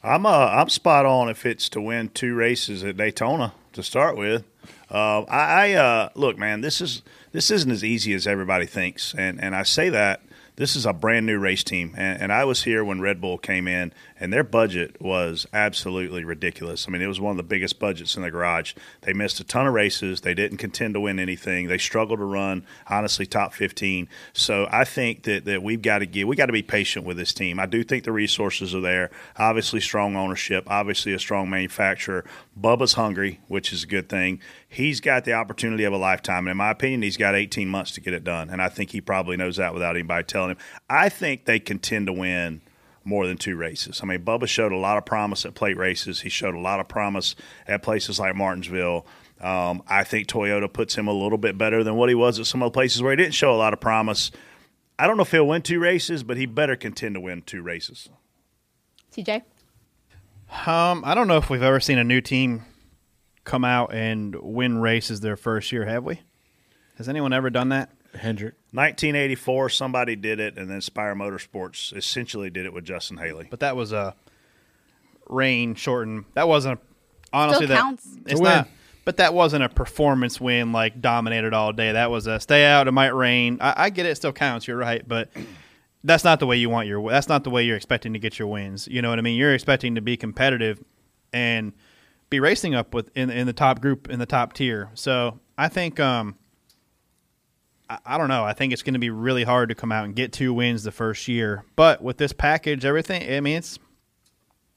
[0.03, 4.17] I'm uh, I'm spot on if it's to win two races at Daytona to start
[4.17, 4.45] with.
[4.91, 9.15] Uh, I, I uh, look, man, this is this isn't as easy as everybody thinks,
[9.15, 10.23] and and I say that
[10.57, 13.39] this is a brand new race team, and, and I was here when Red Bull
[13.39, 16.87] came in, and their budget was absolutely ridiculous.
[16.87, 18.75] I mean, it was one of the biggest budgets in the garage.
[19.01, 20.21] They missed a ton of races.
[20.21, 21.69] They didn't contend to win anything.
[21.69, 24.07] They struggled to run, honestly, top fifteen.
[24.35, 27.17] So I think that that we've got to get we got to be patient with
[27.17, 27.59] this team.
[27.59, 29.11] I do think the resources are there.
[29.39, 30.65] Obviously, strong ownership.
[30.67, 32.25] Obviously, a strong manufacturer.
[32.61, 34.41] Bubba's hungry, which is a good thing.
[34.73, 37.91] He's got the opportunity of a lifetime, and in my opinion, he's got 18 months
[37.93, 38.51] to get it done.
[38.51, 40.59] And I think he probably knows that without anybody telling him.
[40.89, 42.61] I think they contend to win
[43.03, 44.01] more than two races.
[44.01, 46.21] I mean, Bubba showed a lot of promise at plate races.
[46.21, 47.35] He showed a lot of promise
[47.67, 49.07] at places like Martinsville.
[49.41, 52.47] Um, I think Toyota puts him a little bit better than what he was at
[52.47, 54.31] some of the places where he didn't show a lot of promise.
[55.01, 57.63] I don't know if he'll win two races, but he better contend to win two
[57.63, 58.09] races.
[59.13, 59.43] TJ?
[60.67, 62.65] Um, I don't know if we've ever seen a new team
[63.51, 66.21] come out and win races their first year, have we?
[66.97, 67.91] Has anyone ever done that?
[68.15, 68.55] Hendrick.
[68.73, 73.49] 1984, somebody did it, and then Spire Motorsports essentially did it with Justin Haley.
[73.51, 74.15] But that was a
[75.29, 76.27] rain shortened.
[76.35, 77.95] That wasn't a, honestly Still that
[78.27, 78.45] it's To win.
[78.45, 78.69] not.
[79.05, 81.93] But that wasn't a performance win like dominated all day.
[81.93, 82.87] That was a stay out.
[82.87, 83.59] It might rain.
[83.61, 84.11] I, I get it.
[84.11, 84.17] it.
[84.17, 84.69] Still counts.
[84.69, 85.31] You're right, but
[86.05, 87.11] that's not the way you want your.
[87.11, 88.87] That's not the way you're expecting to get your wins.
[88.87, 89.37] You know what I mean?
[89.37, 90.85] You're expecting to be competitive
[91.33, 91.73] and
[92.31, 94.91] be racing up with in in the top group in the top tier.
[94.95, 96.37] So I think um,
[97.89, 98.45] I, I don't know.
[98.45, 100.85] I think it's going to be really hard to come out and get two wins
[100.85, 101.65] the first year.
[101.77, 103.31] But with this package, everything.
[103.31, 103.79] I mean, it's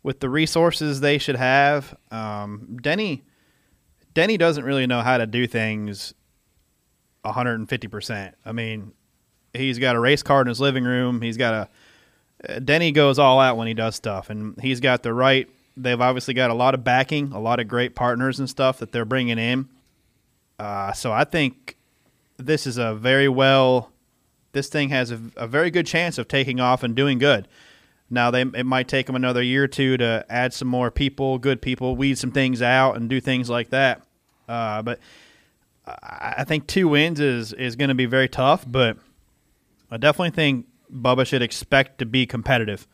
[0.01, 1.95] with the resources they should have.
[2.11, 3.23] Um, Denny
[4.13, 6.13] Denny doesn't really know how to do things
[7.25, 8.33] 150%.
[8.45, 8.91] I mean,
[9.53, 11.21] he's got a race car in his living room.
[11.21, 11.69] He's got a
[12.59, 15.49] Denny goes all out when he does stuff, and he's got the right.
[15.75, 18.91] They've obviously got a lot of backing, a lot of great partners and stuff that
[18.91, 19.69] they're bringing in.
[20.59, 21.77] Uh, so I think
[22.37, 23.91] this is a very well.
[24.51, 27.47] This thing has a, a very good chance of taking off and doing good.
[28.09, 31.39] Now they it might take them another year or two to add some more people,
[31.39, 34.03] good people, weed some things out, and do things like that.
[34.47, 34.99] Uh, but
[35.85, 38.65] I think two wins is is going to be very tough.
[38.67, 38.97] But
[39.89, 42.87] I definitely think Bubba should expect to be competitive.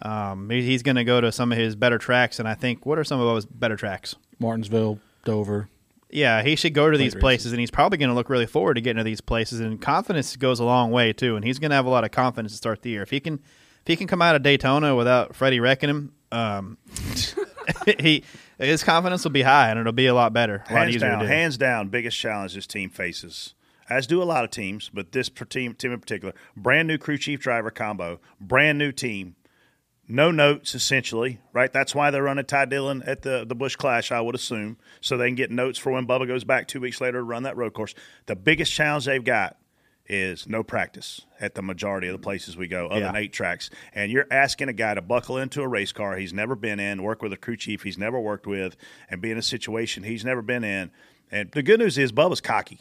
[0.00, 2.98] Um, he's going to go to some of his better tracks, and I think what
[2.98, 4.14] are some of Bubba's better tracks?
[4.38, 5.68] Martinsville, Dover.
[6.10, 7.20] Yeah, he should go to these races.
[7.20, 9.60] places, and he's probably going to look really forward to getting to these places.
[9.60, 12.10] And confidence goes a long way too, and he's going to have a lot of
[12.10, 13.02] confidence to start the year.
[13.02, 16.78] If he can, if he can come out of Daytona without Freddie wrecking him, um,
[18.00, 18.24] he
[18.58, 21.08] his confidence will be high, and it'll be a lot better, a lot hands easier
[21.08, 21.32] down, to do.
[21.32, 23.54] hands down, biggest challenge this team faces,
[23.88, 27.18] as do a lot of teams, but this team, team in particular, brand new crew
[27.18, 29.36] chief driver combo, brand new team,
[30.08, 31.72] no notes essentially, right?
[31.72, 35.16] That's why they're running Ty Dillon at the the Busch Clash, I would assume, so
[35.16, 37.56] they can get notes for when Bubba goes back two weeks later to run that
[37.56, 37.94] road course.
[38.26, 39.56] The biggest challenge they've got
[40.10, 43.06] is no practice at the majority of the places we go, other Yeah.
[43.08, 43.68] than eight tracks.
[43.94, 47.02] And you're asking a guy to buckle into a race car he's never been in,
[47.02, 48.74] work with a crew chief he's never worked with,
[49.10, 50.90] and be in a situation he's never been in.
[51.30, 52.78] And the good news is Bubba's cocky.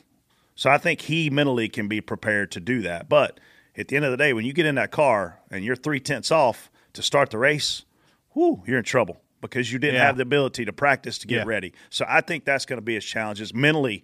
[0.56, 3.10] So I think he mentally can be prepared to do that.
[3.10, 3.42] But
[3.78, 6.00] at the end of the day, when you get in that car and you're three
[6.00, 7.86] tenths off to start the race,
[8.36, 10.06] whoo, you're in trouble because you didn't Yeah.
[10.08, 11.44] have the ability to practice to get Yeah.
[11.46, 11.74] ready.
[11.90, 14.04] So I think that's going to be his challenge is mentally,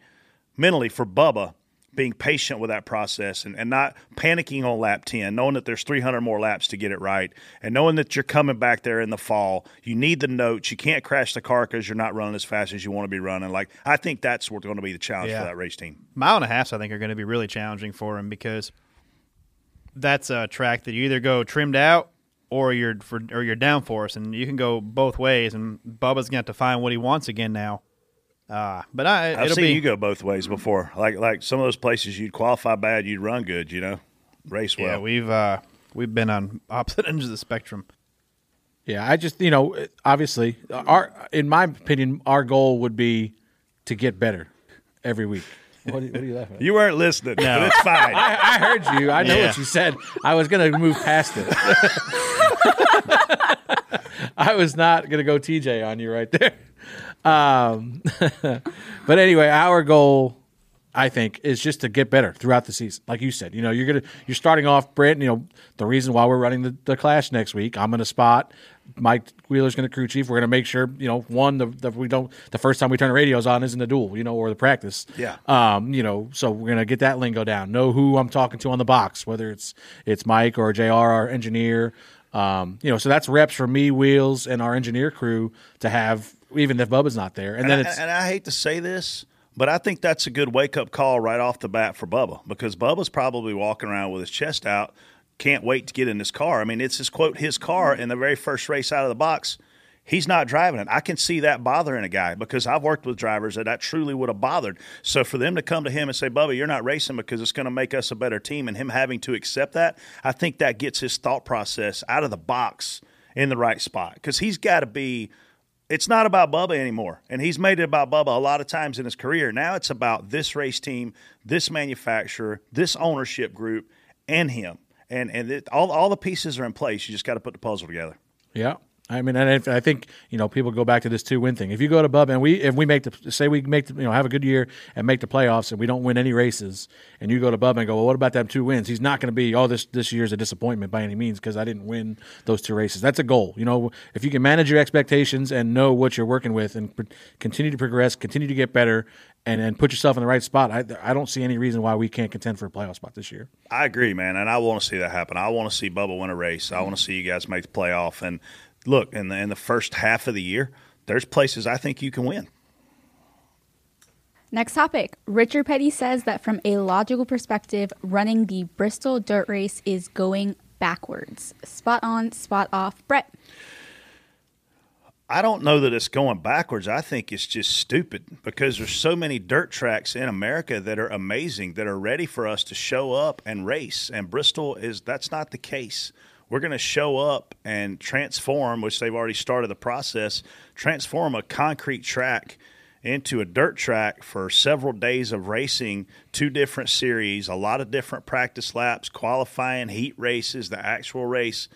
[0.58, 1.54] mentally for Bubba
[1.96, 5.84] being patient with that process and, and not panicking on lap 10, knowing that there's
[5.84, 9.12] 300 more laps to get it right, and knowing that you're coming back there in
[9.12, 9.64] the fall.
[9.84, 10.72] You need the notes.
[10.72, 13.10] You can't crash the car because you're not running as fast as you want to
[13.10, 13.50] be running.
[13.52, 15.42] Like I think that's what's going to be the challenge Yeah.
[15.42, 15.98] for that race team.
[16.16, 18.72] mile and a half, I think, are going to be really challenging for him because
[19.96, 22.10] that's a track that you either go trimmed out
[22.54, 25.54] or you're for or you're downforce, and you can go both ways.
[25.54, 27.82] And Bubba's going to have to find what he wants again now.
[28.50, 30.92] Uh, but I, I've it'll seen be you go both ways before.
[30.96, 33.72] Like like some of those places you'd qualify bad, you'd run good.
[33.72, 34.00] You know,
[34.50, 34.88] race well.
[34.88, 34.98] yeah.
[35.00, 35.60] We've uh,
[35.96, 37.86] we've been on opposite ends of the spectrum.
[38.86, 43.34] Yeah, I just you know obviously our in my opinion our goal would be
[43.86, 44.50] to get better
[45.04, 45.44] every week.
[45.86, 46.62] What are, what are you laughing at?
[46.62, 48.16] You weren't listening, but it's fine.
[48.16, 49.12] I, I heard you.
[49.12, 49.48] I know Yeah.
[49.48, 49.96] what you said.
[50.24, 51.46] I was going to move past it.
[54.38, 56.54] I was not going to go TJ on you right there.
[57.26, 58.02] Um,
[58.42, 60.38] but anyway, our goal,
[60.94, 63.04] I think, is just to get better throughout the season.
[63.08, 65.22] Like you said, you know, you're gonna you're starting off, Brent.
[65.22, 65.48] You know,
[65.78, 67.78] the reason why we're running the, the clash next week.
[67.78, 68.54] I'm going to spot.
[68.98, 70.30] Mike Wheeler's going to crew chief.
[70.30, 72.90] We're going to make sure, you know, one the, the we don't the first time
[72.90, 75.06] we turn the radios on isn't the duel, you know, or the practice.
[75.18, 75.38] Yeah.
[75.48, 77.72] Um, you know, so we're gonna get that lingo down.
[77.72, 79.74] Know who I'm talking to on the box, whether it's
[80.06, 80.92] it's Mike or Jr.
[80.92, 81.94] our engineer.
[82.34, 86.34] Um, you know, so that's reps for me, Wheels, and our engineer crew to have,
[86.56, 87.56] even if Bubba's not there.
[87.56, 90.32] And, then and, it's and I hate to say this, but I think that's a
[90.32, 94.12] good wake up call right off the bat for Bubba because Bubba's probably walking around
[94.12, 94.96] with his chest out,
[95.38, 96.62] can't wait to get in this car.
[96.62, 99.16] I mean, it's his quote his car in the very first race out of the
[99.16, 99.58] box.
[100.06, 100.88] He's not driving it.
[100.90, 104.14] I can see that bothering a guy because I've worked with drivers that that truly
[104.14, 104.78] would have bothered.
[105.02, 107.54] So for them to come to him and say, "Bubba, you're not racing because it's
[107.54, 110.58] going to make us a better team," and him having to accept that, I think
[110.58, 113.02] that gets his thought process out of the box
[113.36, 115.30] in the right spot because he's got to be
[115.90, 117.22] it's not about Bubba anymore.
[117.30, 119.52] And he's made it about Bubba a lot of times in his career.
[119.52, 121.14] Now it's about this race team,
[121.46, 123.90] this manufacturer, this ownership group,
[124.28, 124.80] and him.
[125.10, 127.08] And and it, all all the pieces are in place.
[127.08, 128.18] You just got to put the puzzle together.
[128.54, 128.76] Yeah.
[129.14, 131.56] I mean, and if, I think you know people go back to this two win
[131.56, 131.72] thing.
[131.72, 133.94] If you go to Bubba and we if we make the say we make the,
[133.94, 136.34] you know have a good year and make the playoffs and we don't win any
[136.34, 136.88] races
[137.22, 138.88] and you go to Bubba and go, well, what about them two wins?
[138.88, 141.58] He's not going to be oh this this year's a disappointment by any means because
[141.58, 143.02] I didn't win those two races.
[143.02, 143.54] That's a goal.
[143.58, 146.96] You know, if you can manage your expectations and know what you're working with and
[146.96, 147.04] pr-
[147.40, 149.06] continue to progress, continue to get better,
[149.46, 151.96] and and put yourself in the right spot, I I don't see any reason why
[151.96, 153.50] we can't contend for a playoff spot this year.
[153.70, 155.38] I agree, man, and I want to see that happen.
[155.38, 156.72] I want to see Bubba win a race.
[156.72, 158.22] I want to see you guys make the playoff.
[158.22, 158.40] And
[158.86, 160.72] look, in the in the first half of the year,
[161.06, 162.48] there's places I think you can win.
[164.52, 165.18] Next topic.
[165.26, 170.56] Richard Petty says that from a logical perspective, running the Bristol dirt race is going
[170.78, 171.56] backwards.
[171.64, 173.08] Spot on, spot off.
[173.08, 173.34] Brett.
[175.28, 176.88] I don't know that it's going backwards.
[176.88, 181.08] I think it's just stupid because there's so many dirt tracks in America that are
[181.08, 184.12] amazing that are ready for us to show up and race.
[184.14, 186.12] And Bristol is that's not the case.
[186.54, 190.44] We're going to show up and transform, which they've already started the process,
[190.76, 192.60] transform a concrete track
[193.02, 197.90] into a dirt track for several days of racing, two different series, a lot of
[197.90, 201.70] different practice laps, qualifying, heat races, the actual race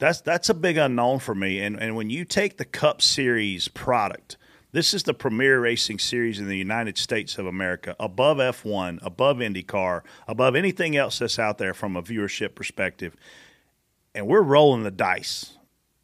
[0.00, 1.60] That's that's a big unknown for me.
[1.60, 4.36] And and when you take the Cup Series product,
[4.72, 9.36] this is the premier racing series in the United States of America, above F1, above
[9.36, 13.14] IndyCar, above anything else that's out there from a viewership perspective.
[14.14, 15.56] And we're rolling the dice.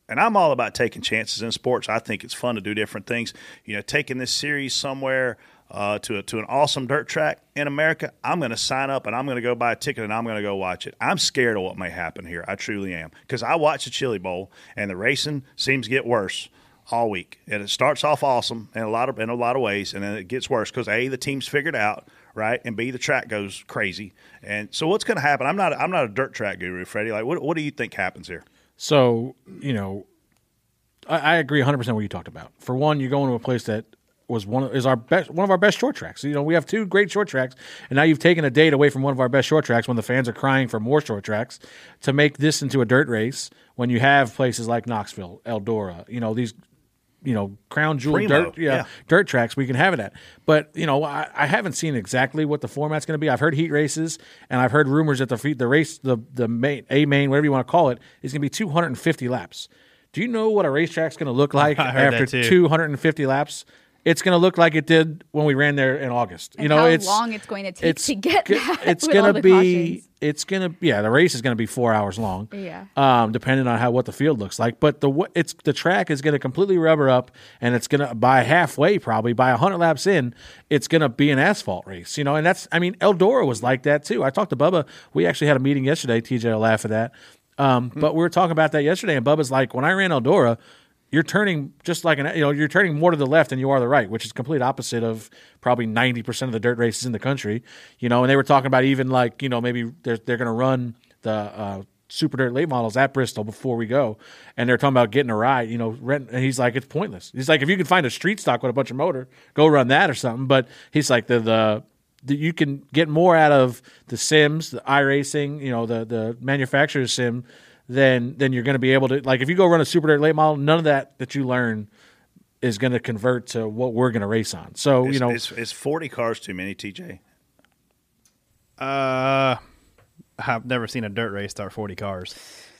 [0.09, 1.89] And I'm all about taking chances in sports.
[1.89, 3.35] I think it's fun to do different things.
[3.65, 5.37] You know, taking this series somewhere
[5.71, 9.07] uh, to a, to an awesome dirt track in America, I'm going to sign up
[9.07, 10.95] and I'm going to go buy a ticket and I'm going to go watch it.
[11.01, 12.45] I'm scared of what may happen here.
[12.47, 16.07] I truly am because I watch the Chili Bowl and the racing seems to get
[16.07, 16.49] worse
[16.91, 17.41] all week.
[17.49, 20.03] And it starts off awesome in a lot of in a lot of ways, and
[20.03, 23.29] then it gets worse because a the team's figured out right, and b the track
[23.29, 24.13] goes crazy.
[24.43, 25.47] And so what's going to happen?
[25.47, 27.11] I'm not I'm not a dirt track guru, Freddie.
[27.13, 28.45] Like what what do you think happens here?
[28.77, 30.07] So, you know,
[31.09, 32.53] I, I agree 100 percent what you talked about.
[32.59, 33.87] For one, you're going to a place that
[34.29, 36.25] was one of, is our best one of our best short tracks.
[36.25, 37.55] You know, we have two great short tracks,
[37.91, 39.97] and now you've taken a date away from one of our best short tracks when
[39.97, 41.59] the fans are crying for more short tracks
[42.03, 43.51] to make this into a dirt race.
[43.77, 46.55] When you have places like Knoxville, Eldora, you know these.
[47.27, 48.85] You know, crown jewel Primo, dirt, yeah, yeah.
[49.09, 49.57] dirt tracks.
[49.57, 50.13] We can have it at,
[50.47, 53.29] but you know, I, I haven't seen exactly what the format's going to be.
[53.29, 56.87] I've heard heat races, and I've heard rumors that the the race, the the main,
[56.89, 59.69] a main, whatever you want to call it, is going to be 250 laps.
[60.13, 63.65] Do you know what a racetrack's going to look like after 250 laps?
[64.05, 66.55] It's going to look like it did when we ran there in August.
[66.55, 69.43] And you know, how it's long it's going to take to get that It's gonna
[69.43, 69.51] be.
[69.51, 70.06] cautions.
[70.21, 70.75] It's gonna.
[70.81, 72.49] Yeah, the race is gonna be four hours long.
[72.53, 72.87] Yeah.
[72.97, 76.23] Um, depending on how what the field looks like, but the it's the track is
[76.23, 80.35] gonna completely rubber up, and it's gonna by halfway probably by hundred laps in,
[80.71, 82.17] it's gonna be an asphalt race.
[82.17, 82.67] You know, and that's.
[82.73, 84.25] I mean, Eldora was like that too.
[84.25, 84.87] I talked to Bubba.
[85.13, 86.23] We actually had a meeting yesterday.
[86.23, 87.13] TJ will laugh at that.
[87.59, 88.01] Um, Hmm.
[88.01, 90.59] But we were talking about that yesterday, and Bubba's like, when I ran Eldora,
[91.11, 93.71] you're turning just like an you know you're turning more to the left than you
[93.71, 97.05] are the right, which is complete opposite of probably ninety percent of the dirt races
[97.07, 97.63] in the country.
[97.99, 100.47] You know, and they were talking about even like you know maybe they're they're going
[100.47, 104.19] to run the uh, super dirt late models at Bristol before we go,
[104.57, 105.71] and they're talking about getting a ride.
[105.71, 107.31] You know, rent, and he's like it's pointless.
[107.35, 109.67] He's like if you can find a street stock with a bunch of motor, go
[109.67, 110.47] run that or something.
[110.47, 111.85] But he's like the the
[112.25, 116.37] that you can get more out of the sims, the iRacing, you know, the the
[116.41, 117.45] manufacturer's sim
[117.89, 120.09] than then you're going to be able to like if you go run a super
[120.09, 121.89] dirt late model, none of that that you learn
[122.63, 124.75] is going to convert to what we're going to race on.
[124.75, 127.21] So Is, you know, is, is 40 cars too many, TJ?
[128.79, 129.57] Uh,
[130.39, 132.35] I've never seen a dirt race start 40 cars.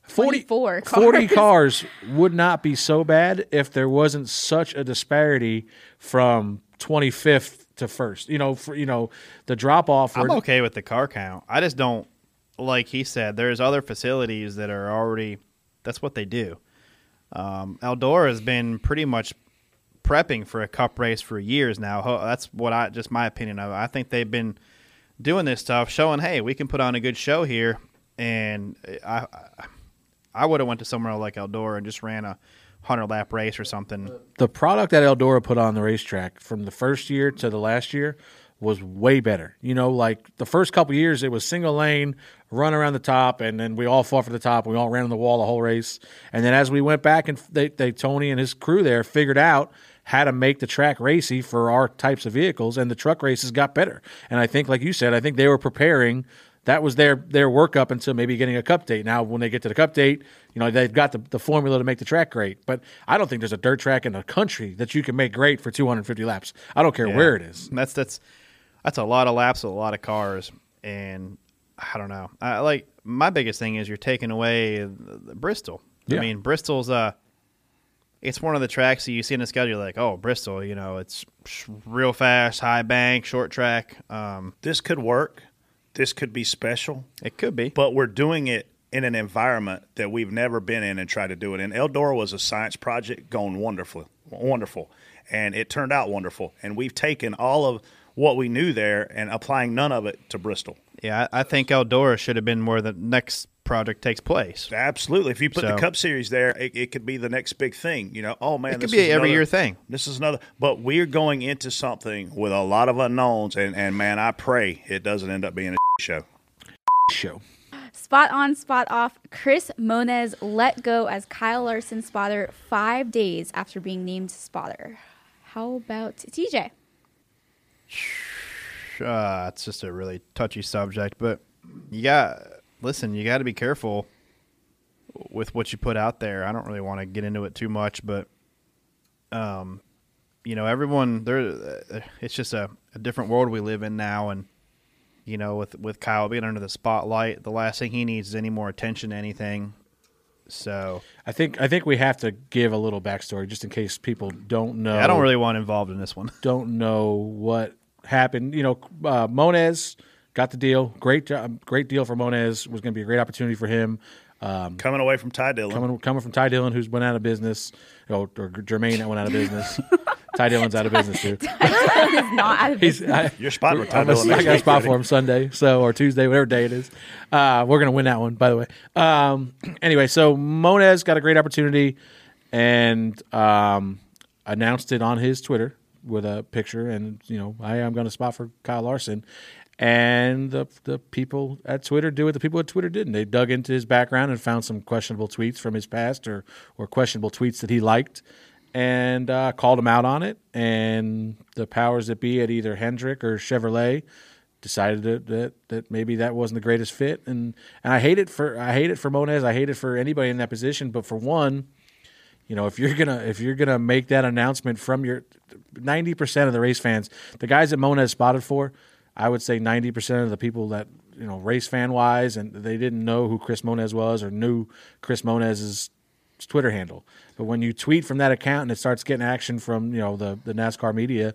[0.05, 1.35] 40, 24 40 cars.
[1.35, 5.67] cars would not be so bad if there wasn't such a disparity
[5.99, 8.29] from 25th to first.
[8.29, 9.11] You know, for you know
[9.47, 10.17] the drop off.
[10.17, 11.45] I'm okay with the car count.
[11.49, 12.07] I just don't
[12.59, 13.37] like he said.
[13.37, 15.39] There's other facilities that are already.
[15.83, 16.59] That's what they do.
[17.33, 19.35] Um, Eldora has been pretty much
[20.03, 22.03] prepping for a cup race for years now.
[22.25, 23.73] That's what I just my opinion of.
[23.73, 24.57] I think they've been
[25.21, 27.79] doing this stuff, showing hey, we can put on a good show here.
[28.19, 29.67] And I, I,
[30.35, 32.39] I would have went to somewhere like Eldora and just ran a
[32.83, 34.09] hundred lap race or something.
[34.39, 37.93] the product that Eldora put on the racetrack from the first year to the last
[37.93, 38.17] year
[38.61, 39.57] was way better.
[39.61, 42.17] You know, like the first couple years, it was single lane,
[42.51, 44.67] run around the top, and then we all fought for the top.
[44.67, 46.01] We all ran on the wall the whole race.
[46.33, 49.39] And then as we went back, and they, they Tony and his crew there figured
[49.39, 49.73] out
[50.05, 53.51] how to make the track racy for our types of vehicles, and the truck races
[53.51, 54.01] got better.
[54.31, 56.25] And I think, like you said, I think they were preparing.
[56.65, 59.05] That was their their work up until maybe getting a cup date.
[59.05, 60.23] Now, when they get to the cup date,
[60.55, 62.65] you know they've got the, the formula to make the track great.
[62.67, 65.33] But I don't think there's a dirt track in the country that you can make
[65.33, 66.53] great for 250 laps.
[66.75, 67.69] I don't care where it is.
[67.71, 68.21] That's that's
[68.87, 70.53] that's a lot of laps with a lot of cars,
[70.85, 71.39] and
[71.77, 72.31] I don't know.
[72.41, 75.83] I, like my biggest thing is you're taking away the, the Bristol.
[76.07, 76.19] Yeah.
[76.19, 77.11] I mean, Bristol's uh,
[78.23, 79.81] it's one of the tracks that you see in the schedule.
[79.81, 83.97] Like, oh, Bristol, you know, it's sh- real fast, high bank, short track.
[84.09, 85.43] Um, This could work.
[85.95, 87.71] This could be special, it could be.
[87.71, 91.37] but we're doing it in an environment that we've never been in and tried to
[91.37, 91.61] do it.
[91.61, 94.91] And Eldora was a science project going wonderful, wonderful,
[95.29, 96.55] and it turned out wonderful.
[96.63, 97.83] And we've taken all of
[98.17, 100.77] what we knew there and applying none of it to Bristol.
[101.03, 104.71] Yeah, I, I think Eldora should have been where the next project takes place.
[104.73, 105.31] Absolutely.
[105.33, 108.15] If you put the Cup Series there, it, it could be the next big thing.
[108.15, 109.77] You know, oh man, It this could be is every another- year thing.
[109.89, 113.97] This is another, but we're going into something with a lot of unknowns, and and
[113.97, 116.25] man, I pray it doesn't end up being a show.
[117.11, 117.41] Show.
[117.93, 119.19] Spot on, spot off.
[119.31, 124.99] Chris Moniz let go as Kyle Larson spotter five days after being named spotter.
[125.45, 126.71] How about TJ?
[129.01, 131.41] Uh, it's just a really touchy subject, but
[131.91, 132.43] you got
[132.83, 133.15] listen.
[133.15, 134.07] You got to be careful
[135.31, 136.45] with what you put out there.
[136.45, 138.29] I don't really want to get into it too much, but
[139.33, 139.81] um,
[140.45, 141.39] you know, everyone there.
[141.93, 144.47] uh, It's just a, a different world we live in now, and
[145.25, 148.35] you know, with with Kyle being under the spotlight, the last thing he needs is
[148.35, 149.75] any more attention to anything.
[150.49, 153.99] So I think I think we have to give a little backstory just in case
[153.99, 154.99] people don't know.
[154.99, 156.31] I don't really want involved in this one.
[156.43, 158.55] don't know what happened.
[158.55, 159.97] You know, uh, Moniz
[160.35, 160.95] got the deal.
[161.01, 162.69] Great job, great deal for Moniz.
[162.69, 163.99] Was going to be a great opportunity for him.
[164.41, 165.75] Um, Coming away from Ty Dillon.
[165.75, 167.73] coming coming from Ty Dillon, who's went out of business,
[168.09, 169.81] or, or Germain that went out of business.
[170.37, 171.37] Ty Dillon's out of business too.
[171.41, 173.11] It's not out of business.
[173.11, 174.33] I, You're spotting with Ty I'm a- Dillon.
[174.33, 176.91] I got a spot for him Sunday, so or Tuesday, whatever day it is.
[177.33, 178.67] Uh, we're gonna win that one, by the way.
[178.95, 181.97] Um, anyway, so Moniz got a great opportunity
[182.53, 183.99] and um,
[184.45, 188.35] announced it on his Twitter with a picture, and you know, I am gonna spot
[188.35, 189.25] for Kyle Larson.
[189.79, 193.27] And the the people at Twitter do what the people at Twitter did, and they
[193.27, 196.45] dug into his background and found some questionable tweets from his past or
[196.79, 198.23] or questionable tweets that he liked,
[198.77, 200.37] and uh, called him out on it.
[200.53, 204.03] And the powers that be at either Hendrick or Chevrolet
[204.61, 207.23] decided that, that that maybe that wasn't the greatest fit.
[207.25, 209.45] And and I hate it for I hate it for Moniz.
[209.45, 210.91] I hate it for anybody in that position.
[210.91, 211.69] But for one,
[212.49, 215.25] you know, if you're gonna if you're gonna make that announcement from your
[215.75, 217.09] ninety percent of the race fans,
[217.39, 218.75] the guys that Moniz spotted for,
[219.17, 220.87] I would say ninety percent of the people that
[221.17, 224.67] you know race fan wise, and they didn't know who Chris Moniz was or knew
[225.01, 225.89] Chris Moniz's
[226.47, 227.07] Twitter handle.
[227.37, 230.17] But when you tweet from that account and it starts getting action from you know
[230.17, 231.35] the the NASCAR media,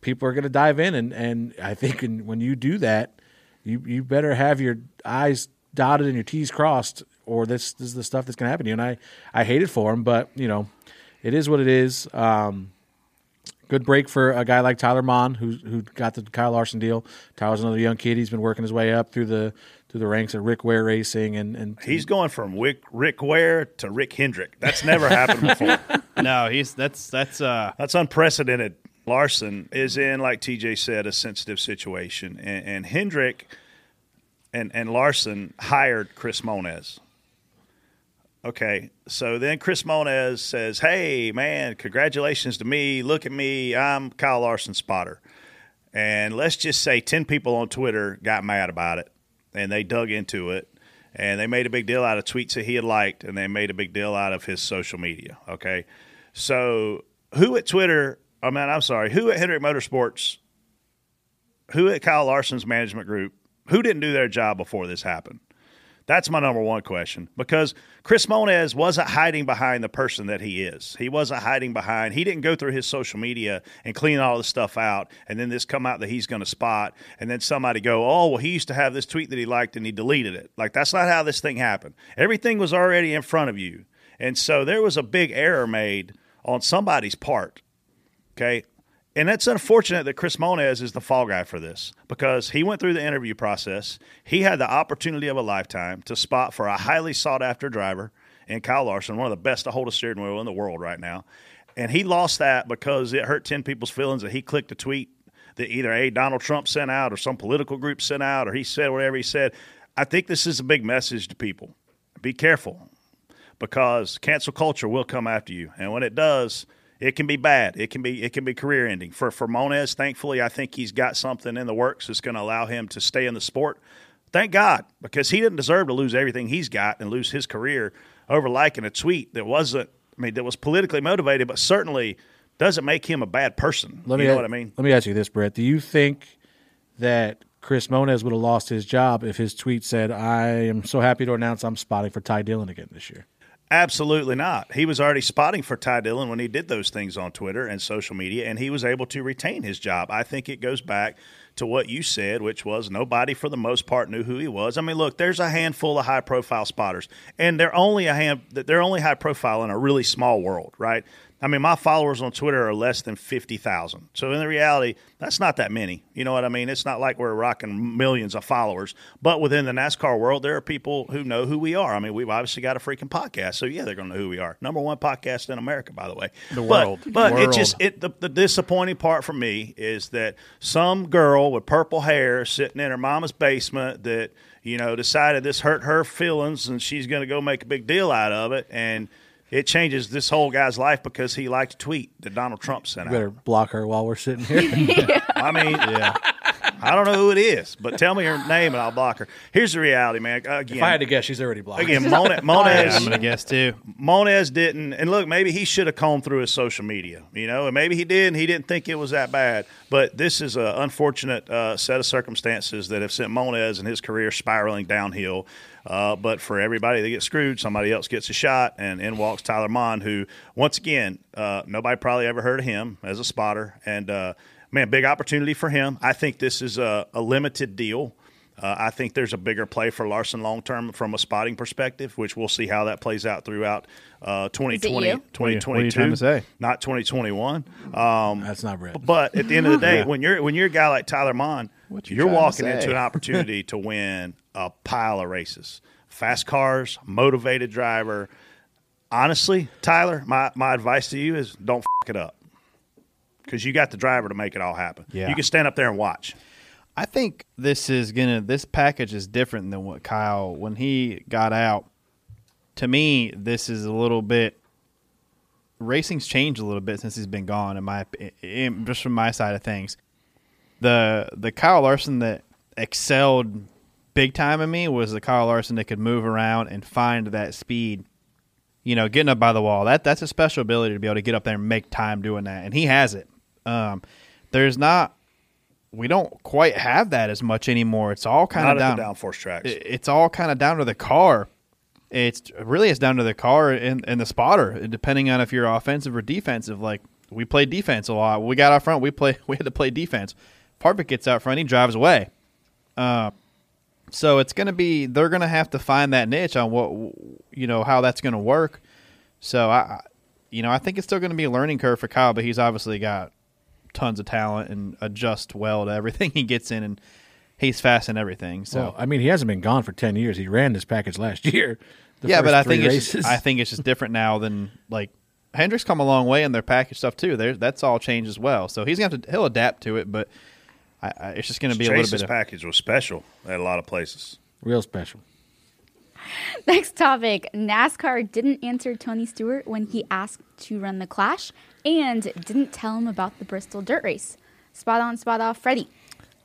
[0.00, 3.20] people are going to dive in, and and I think in, when you do that,
[3.64, 7.94] you you better have your I's dotted and your T's crossed, or this, this is
[7.94, 8.74] the stuff that's going to happen to you.
[8.74, 8.98] And I
[9.34, 10.68] I hate it for him, but you know,
[11.22, 12.08] it is what it is.
[12.12, 12.72] Um,
[13.68, 17.04] good break for a guy like Tyler Monn, who who got the Kyle Larson deal.
[17.36, 18.16] Tyler's another young kid.
[18.16, 19.52] He's been working his way up through the
[19.90, 23.64] through the ranks of Rick Ware Racing, and and He's going from Rick, Rick Ware
[23.64, 24.58] to Rick Hendrick.
[24.60, 25.78] That's never happened before.
[26.22, 28.76] No, he's that's that's uh That's unprecedented.
[29.06, 33.48] Larson is in, like TJ said, a sensitive situation, and, and Hendrick
[34.52, 37.00] and and Larson hired Chris Moniz.
[38.44, 43.02] Okay, so then Chris Moniz says, "Hey, man, congratulations to me.
[43.02, 43.74] Look at me.
[43.74, 45.20] I'm Kyle Larson spotter."
[45.92, 49.10] And let's just say ten people on Twitter got mad about it,
[49.54, 50.68] and they dug into it,
[51.14, 53.48] and they made a big deal out of tweets that he had liked, and they
[53.48, 55.38] made a big deal out of his social media.
[55.48, 55.86] Okay,
[56.32, 58.18] so who at Twitter?
[58.42, 60.38] Oh, I mean, I'm sorry, who at Hendrick Motorsports?
[61.72, 63.32] Who at Kyle Larson's management group?
[63.68, 65.40] Who didn't do their job before this happened?
[66.06, 70.62] That's my number one question because Chris Moniz wasn't hiding behind the person that he
[70.62, 70.96] is.
[70.98, 72.14] He wasn't hiding behind.
[72.14, 75.48] He didn't go through his social media and clean all this stuff out, and then
[75.48, 78.50] this come out that he's going to spot, and then somebody go, "Oh, well, he
[78.50, 81.08] used to have this tweet that he liked and he deleted it." Like that's not
[81.08, 81.94] how this thing happened.
[82.16, 83.84] Everything was already in front of you,
[84.18, 87.62] and so there was a big error made on somebody's part.
[88.36, 88.64] Okay.
[89.16, 92.80] And it's unfortunate that Chris Moniz is the fall guy for this because he went
[92.80, 93.98] through the interview process.
[94.22, 98.12] He had the opportunity of a lifetime to spot for a highly sought after driver
[98.46, 100.80] in Kyle Larson, one of the best to hold a steering wheel in the world
[100.80, 101.24] right now.
[101.76, 105.08] And he lost that because it hurt 10 people's feelings that he clicked a tweet
[105.56, 108.62] that either A, Donald Trump sent out or some political group sent out or he
[108.62, 109.52] said whatever he said.
[109.96, 111.74] I think this is a big message to people.
[112.22, 112.88] Be careful
[113.58, 115.72] because cancel culture will come after you.
[115.78, 116.66] And when it does,
[117.00, 117.80] it can be bad.
[117.80, 119.10] It can be it can be career ending.
[119.10, 122.40] For for Moniz, thankfully, I think he's got something in the works that's going to
[122.40, 123.78] allow him to stay in the sport.
[124.32, 127.92] Thank God, because he didn't deserve to lose everything he's got and lose his career
[128.28, 132.18] over liking a tweet that wasn't I mean that was politically motivated, but certainly
[132.58, 134.02] doesn't make him a bad person.
[134.04, 134.72] Let me you know what I mean?
[134.76, 135.54] Let me ask you this, Brett.
[135.54, 136.38] Do you think
[136.98, 141.00] that Chris Moniz would have lost his job if his tweet said, "I am so
[141.00, 143.26] happy to announce I'm spotting for Ty Dillon again this year"?
[143.72, 144.74] Absolutely not.
[144.74, 147.80] He was already spotting for Ty Dillon when he did those things on Twitter and
[147.80, 150.10] social media, and he was able to retain his job.
[150.10, 151.16] I think it goes back
[151.54, 154.76] to what you said, which was nobody for the most part knew who he was.
[154.76, 158.40] I mean, look, there's a handful of high profile spotters, and they're only a hand
[158.50, 161.04] they're only high profile in a really small world, right?
[161.42, 164.08] I mean, my followers on Twitter are less than 50,000.
[164.12, 166.04] So, in the reality, that's not that many.
[166.12, 166.68] You know what I mean?
[166.68, 168.94] It's not like we're rocking millions of followers.
[169.22, 171.94] But within the NASCAR world, there are people who know who we are.
[171.94, 173.54] I mean, we've obviously got a freaking podcast.
[173.54, 174.58] So, yeah, they're going to know who we are.
[174.60, 176.28] Number one podcast in America, by the way.
[176.52, 177.00] The world.
[177.06, 177.52] But, it World.
[177.54, 182.44] just, it, the, the disappointing part for me is that some girl with purple hair
[182.44, 187.06] sitting in her mama's basement that, you know, decided this hurt her feelings and she's
[187.06, 188.66] going to go make a big deal out of it.
[188.68, 189.08] And,
[189.50, 193.06] it changes this whole guy's life because he liked a tweet that Donald Trump sent
[193.06, 193.44] You better out.
[193.44, 195.22] block her while we're sitting here.
[195.34, 196.14] I mean, yeah.
[196.82, 199.28] I don't know who it is, but tell me her name and I'll block her.
[199.52, 200.38] Here's the reality, man.
[200.46, 201.82] Again, If I had to guess, she's already blocked.
[201.82, 203.74] again, Mone- Yeah, I'm gonna guess too.
[203.98, 207.66] Moniz didn't, and look, maybe he should have combed through his social media, you know,
[207.66, 209.66] and maybe he did, and he didn't think it was that bad.
[209.90, 214.00] But this is an unfortunate uh, set of circumstances that have sent Moniz and his
[214.00, 215.46] career spiraling downhill.
[215.86, 219.42] Uh, but for everybody that gets screwed, somebody else gets a shot, and in walks
[219.42, 223.80] Tyler Monn, who, once again, uh, nobody probably ever heard of him as a spotter,
[223.86, 224.34] and uh,
[224.70, 225.98] man, big opportunity for him.
[226.02, 228.14] I think this is a, a limited deal.
[228.62, 232.18] Uh, I think there's a bigger play for Larson long term from a spotting perspective,
[232.18, 233.86] which we'll see how that plays out throughout
[234.20, 235.22] uh, 2020, you?
[235.38, 236.42] What are you 2022, trying to say?
[236.58, 237.64] not 2021.
[237.94, 239.02] Um, That's not Brett.
[239.04, 241.32] but at the end of the day, when you're when you're a guy like Tyler
[241.32, 246.46] Monn, What you you're walking into an opportunity to win a pile of races, fast
[246.46, 248.28] cars, motivated driver.
[249.12, 252.36] Honestly, Tyler, my, my advice to you is don't f- it up
[253.44, 255.04] because you got the driver to make it all happen.
[255.12, 255.28] Yeah.
[255.28, 256.36] You can stand up there and watch.
[256.96, 258.40] I think this is gonna.
[258.40, 261.86] This package is different than what Kyle when he got out.
[262.76, 264.58] To me, this is a little bit.
[265.78, 267.76] Racing's changed a little bit since he's been gone.
[267.76, 268.04] In my,
[268.42, 269.96] in, just from my side of things,
[270.80, 272.42] the the Kyle Larson that
[272.76, 273.64] excelled
[274.14, 277.54] big time in me was the Kyle Larson that could move around and find that
[277.54, 278.04] speed.
[278.82, 279.84] You know, getting up by the wall.
[279.84, 282.22] That that's a special ability to be able to get up there and make time
[282.22, 283.28] doing that, and he has it.
[283.66, 284.02] Um,
[284.52, 285.14] there's not
[285.92, 288.12] we don't quite have that as much anymore.
[288.12, 288.96] It's all kind Not of down.
[289.14, 289.68] downforce tracks.
[289.68, 291.48] it- It's all kind of down to the car.
[292.10, 295.66] It's really it's down to the car and, and the spotter, depending on if you're
[295.66, 296.80] offensive or defensive.
[296.80, 298.44] Like we play defense a lot.
[298.44, 299.02] We got out front.
[299.02, 299.36] We play.
[299.46, 300.34] We had to play defense.
[300.80, 301.58] Harvick gets out front.
[301.58, 302.30] He drives away.
[302.96, 303.30] Uh,
[304.10, 307.14] so it's going to be they're going to have to find that niche on what
[307.52, 308.80] you know how that's going to work.
[309.40, 310.00] So I,
[310.50, 312.44] you know, I think it's still going to be a learning curve for Kyle, but
[312.44, 313.32] he's obviously got
[313.92, 317.00] tons of talent and adjust well to everything he gets in, and
[317.56, 318.64] he's fast in everything.
[318.64, 320.36] So Well, I mean, he hasn't been gone for ten years.
[320.36, 321.78] He ran this package last year.
[322.22, 325.10] yeah, but I think it's just, I think it's just different now than like
[325.54, 327.36] Hendricks come a long way in their package stuff too.
[327.36, 328.68] There, that's all changed as well.
[328.68, 330.28] So he's gonna have to he'll adapt to it, but
[331.02, 333.24] I, I, it's just going to be a little Chase's bit of package was special
[333.46, 334.38] at a lot of places.
[334.62, 335.20] real special.
[336.66, 341.52] Next topic NASCAR didn't answer Tony Stewart when he asked to run the Clash
[341.84, 344.36] and didn't tell him about the Bristol Dirt Race.
[344.72, 345.88] Spot on, spot off, Freddie.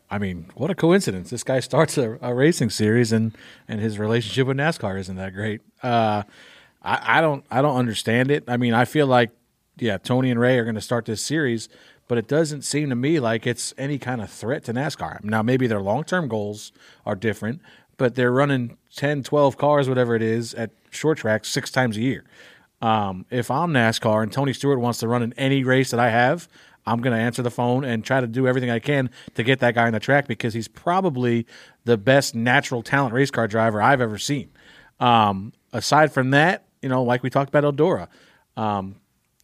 [0.09, 1.31] I mean, what a coincidence!
[1.31, 3.35] This guy starts a, a racing series, and
[3.67, 5.61] and his relationship with NASCAR isn't that great.
[5.81, 6.23] Uh,
[6.81, 8.43] I, I don't I don't understand it.
[8.47, 9.31] I mean, I feel like
[9.77, 11.69] yeah, Tony and Ray are going to start this series,
[12.07, 15.23] but it doesn't seem to me like it's any kind of threat to NASCAR.
[15.23, 16.71] Now, maybe their long term goals
[17.05, 17.61] are different,
[17.97, 22.01] but they're running 10, 12 cars, whatever it is, at short tracks six times a
[22.01, 22.23] year.
[22.81, 26.09] Um, if I'm NASCAR and Tony Stewart wants to run in any race that I
[26.09, 26.47] have,
[26.85, 29.59] I'm going to answer the phone and try to do everything I can to get
[29.59, 31.47] that guy on the track because he's probably
[31.83, 34.51] the best natural talent race car driver I've ever seen.
[34.99, 38.07] Um, aside from that, you know, like we talked about Eldora,
[38.55, 38.95] um,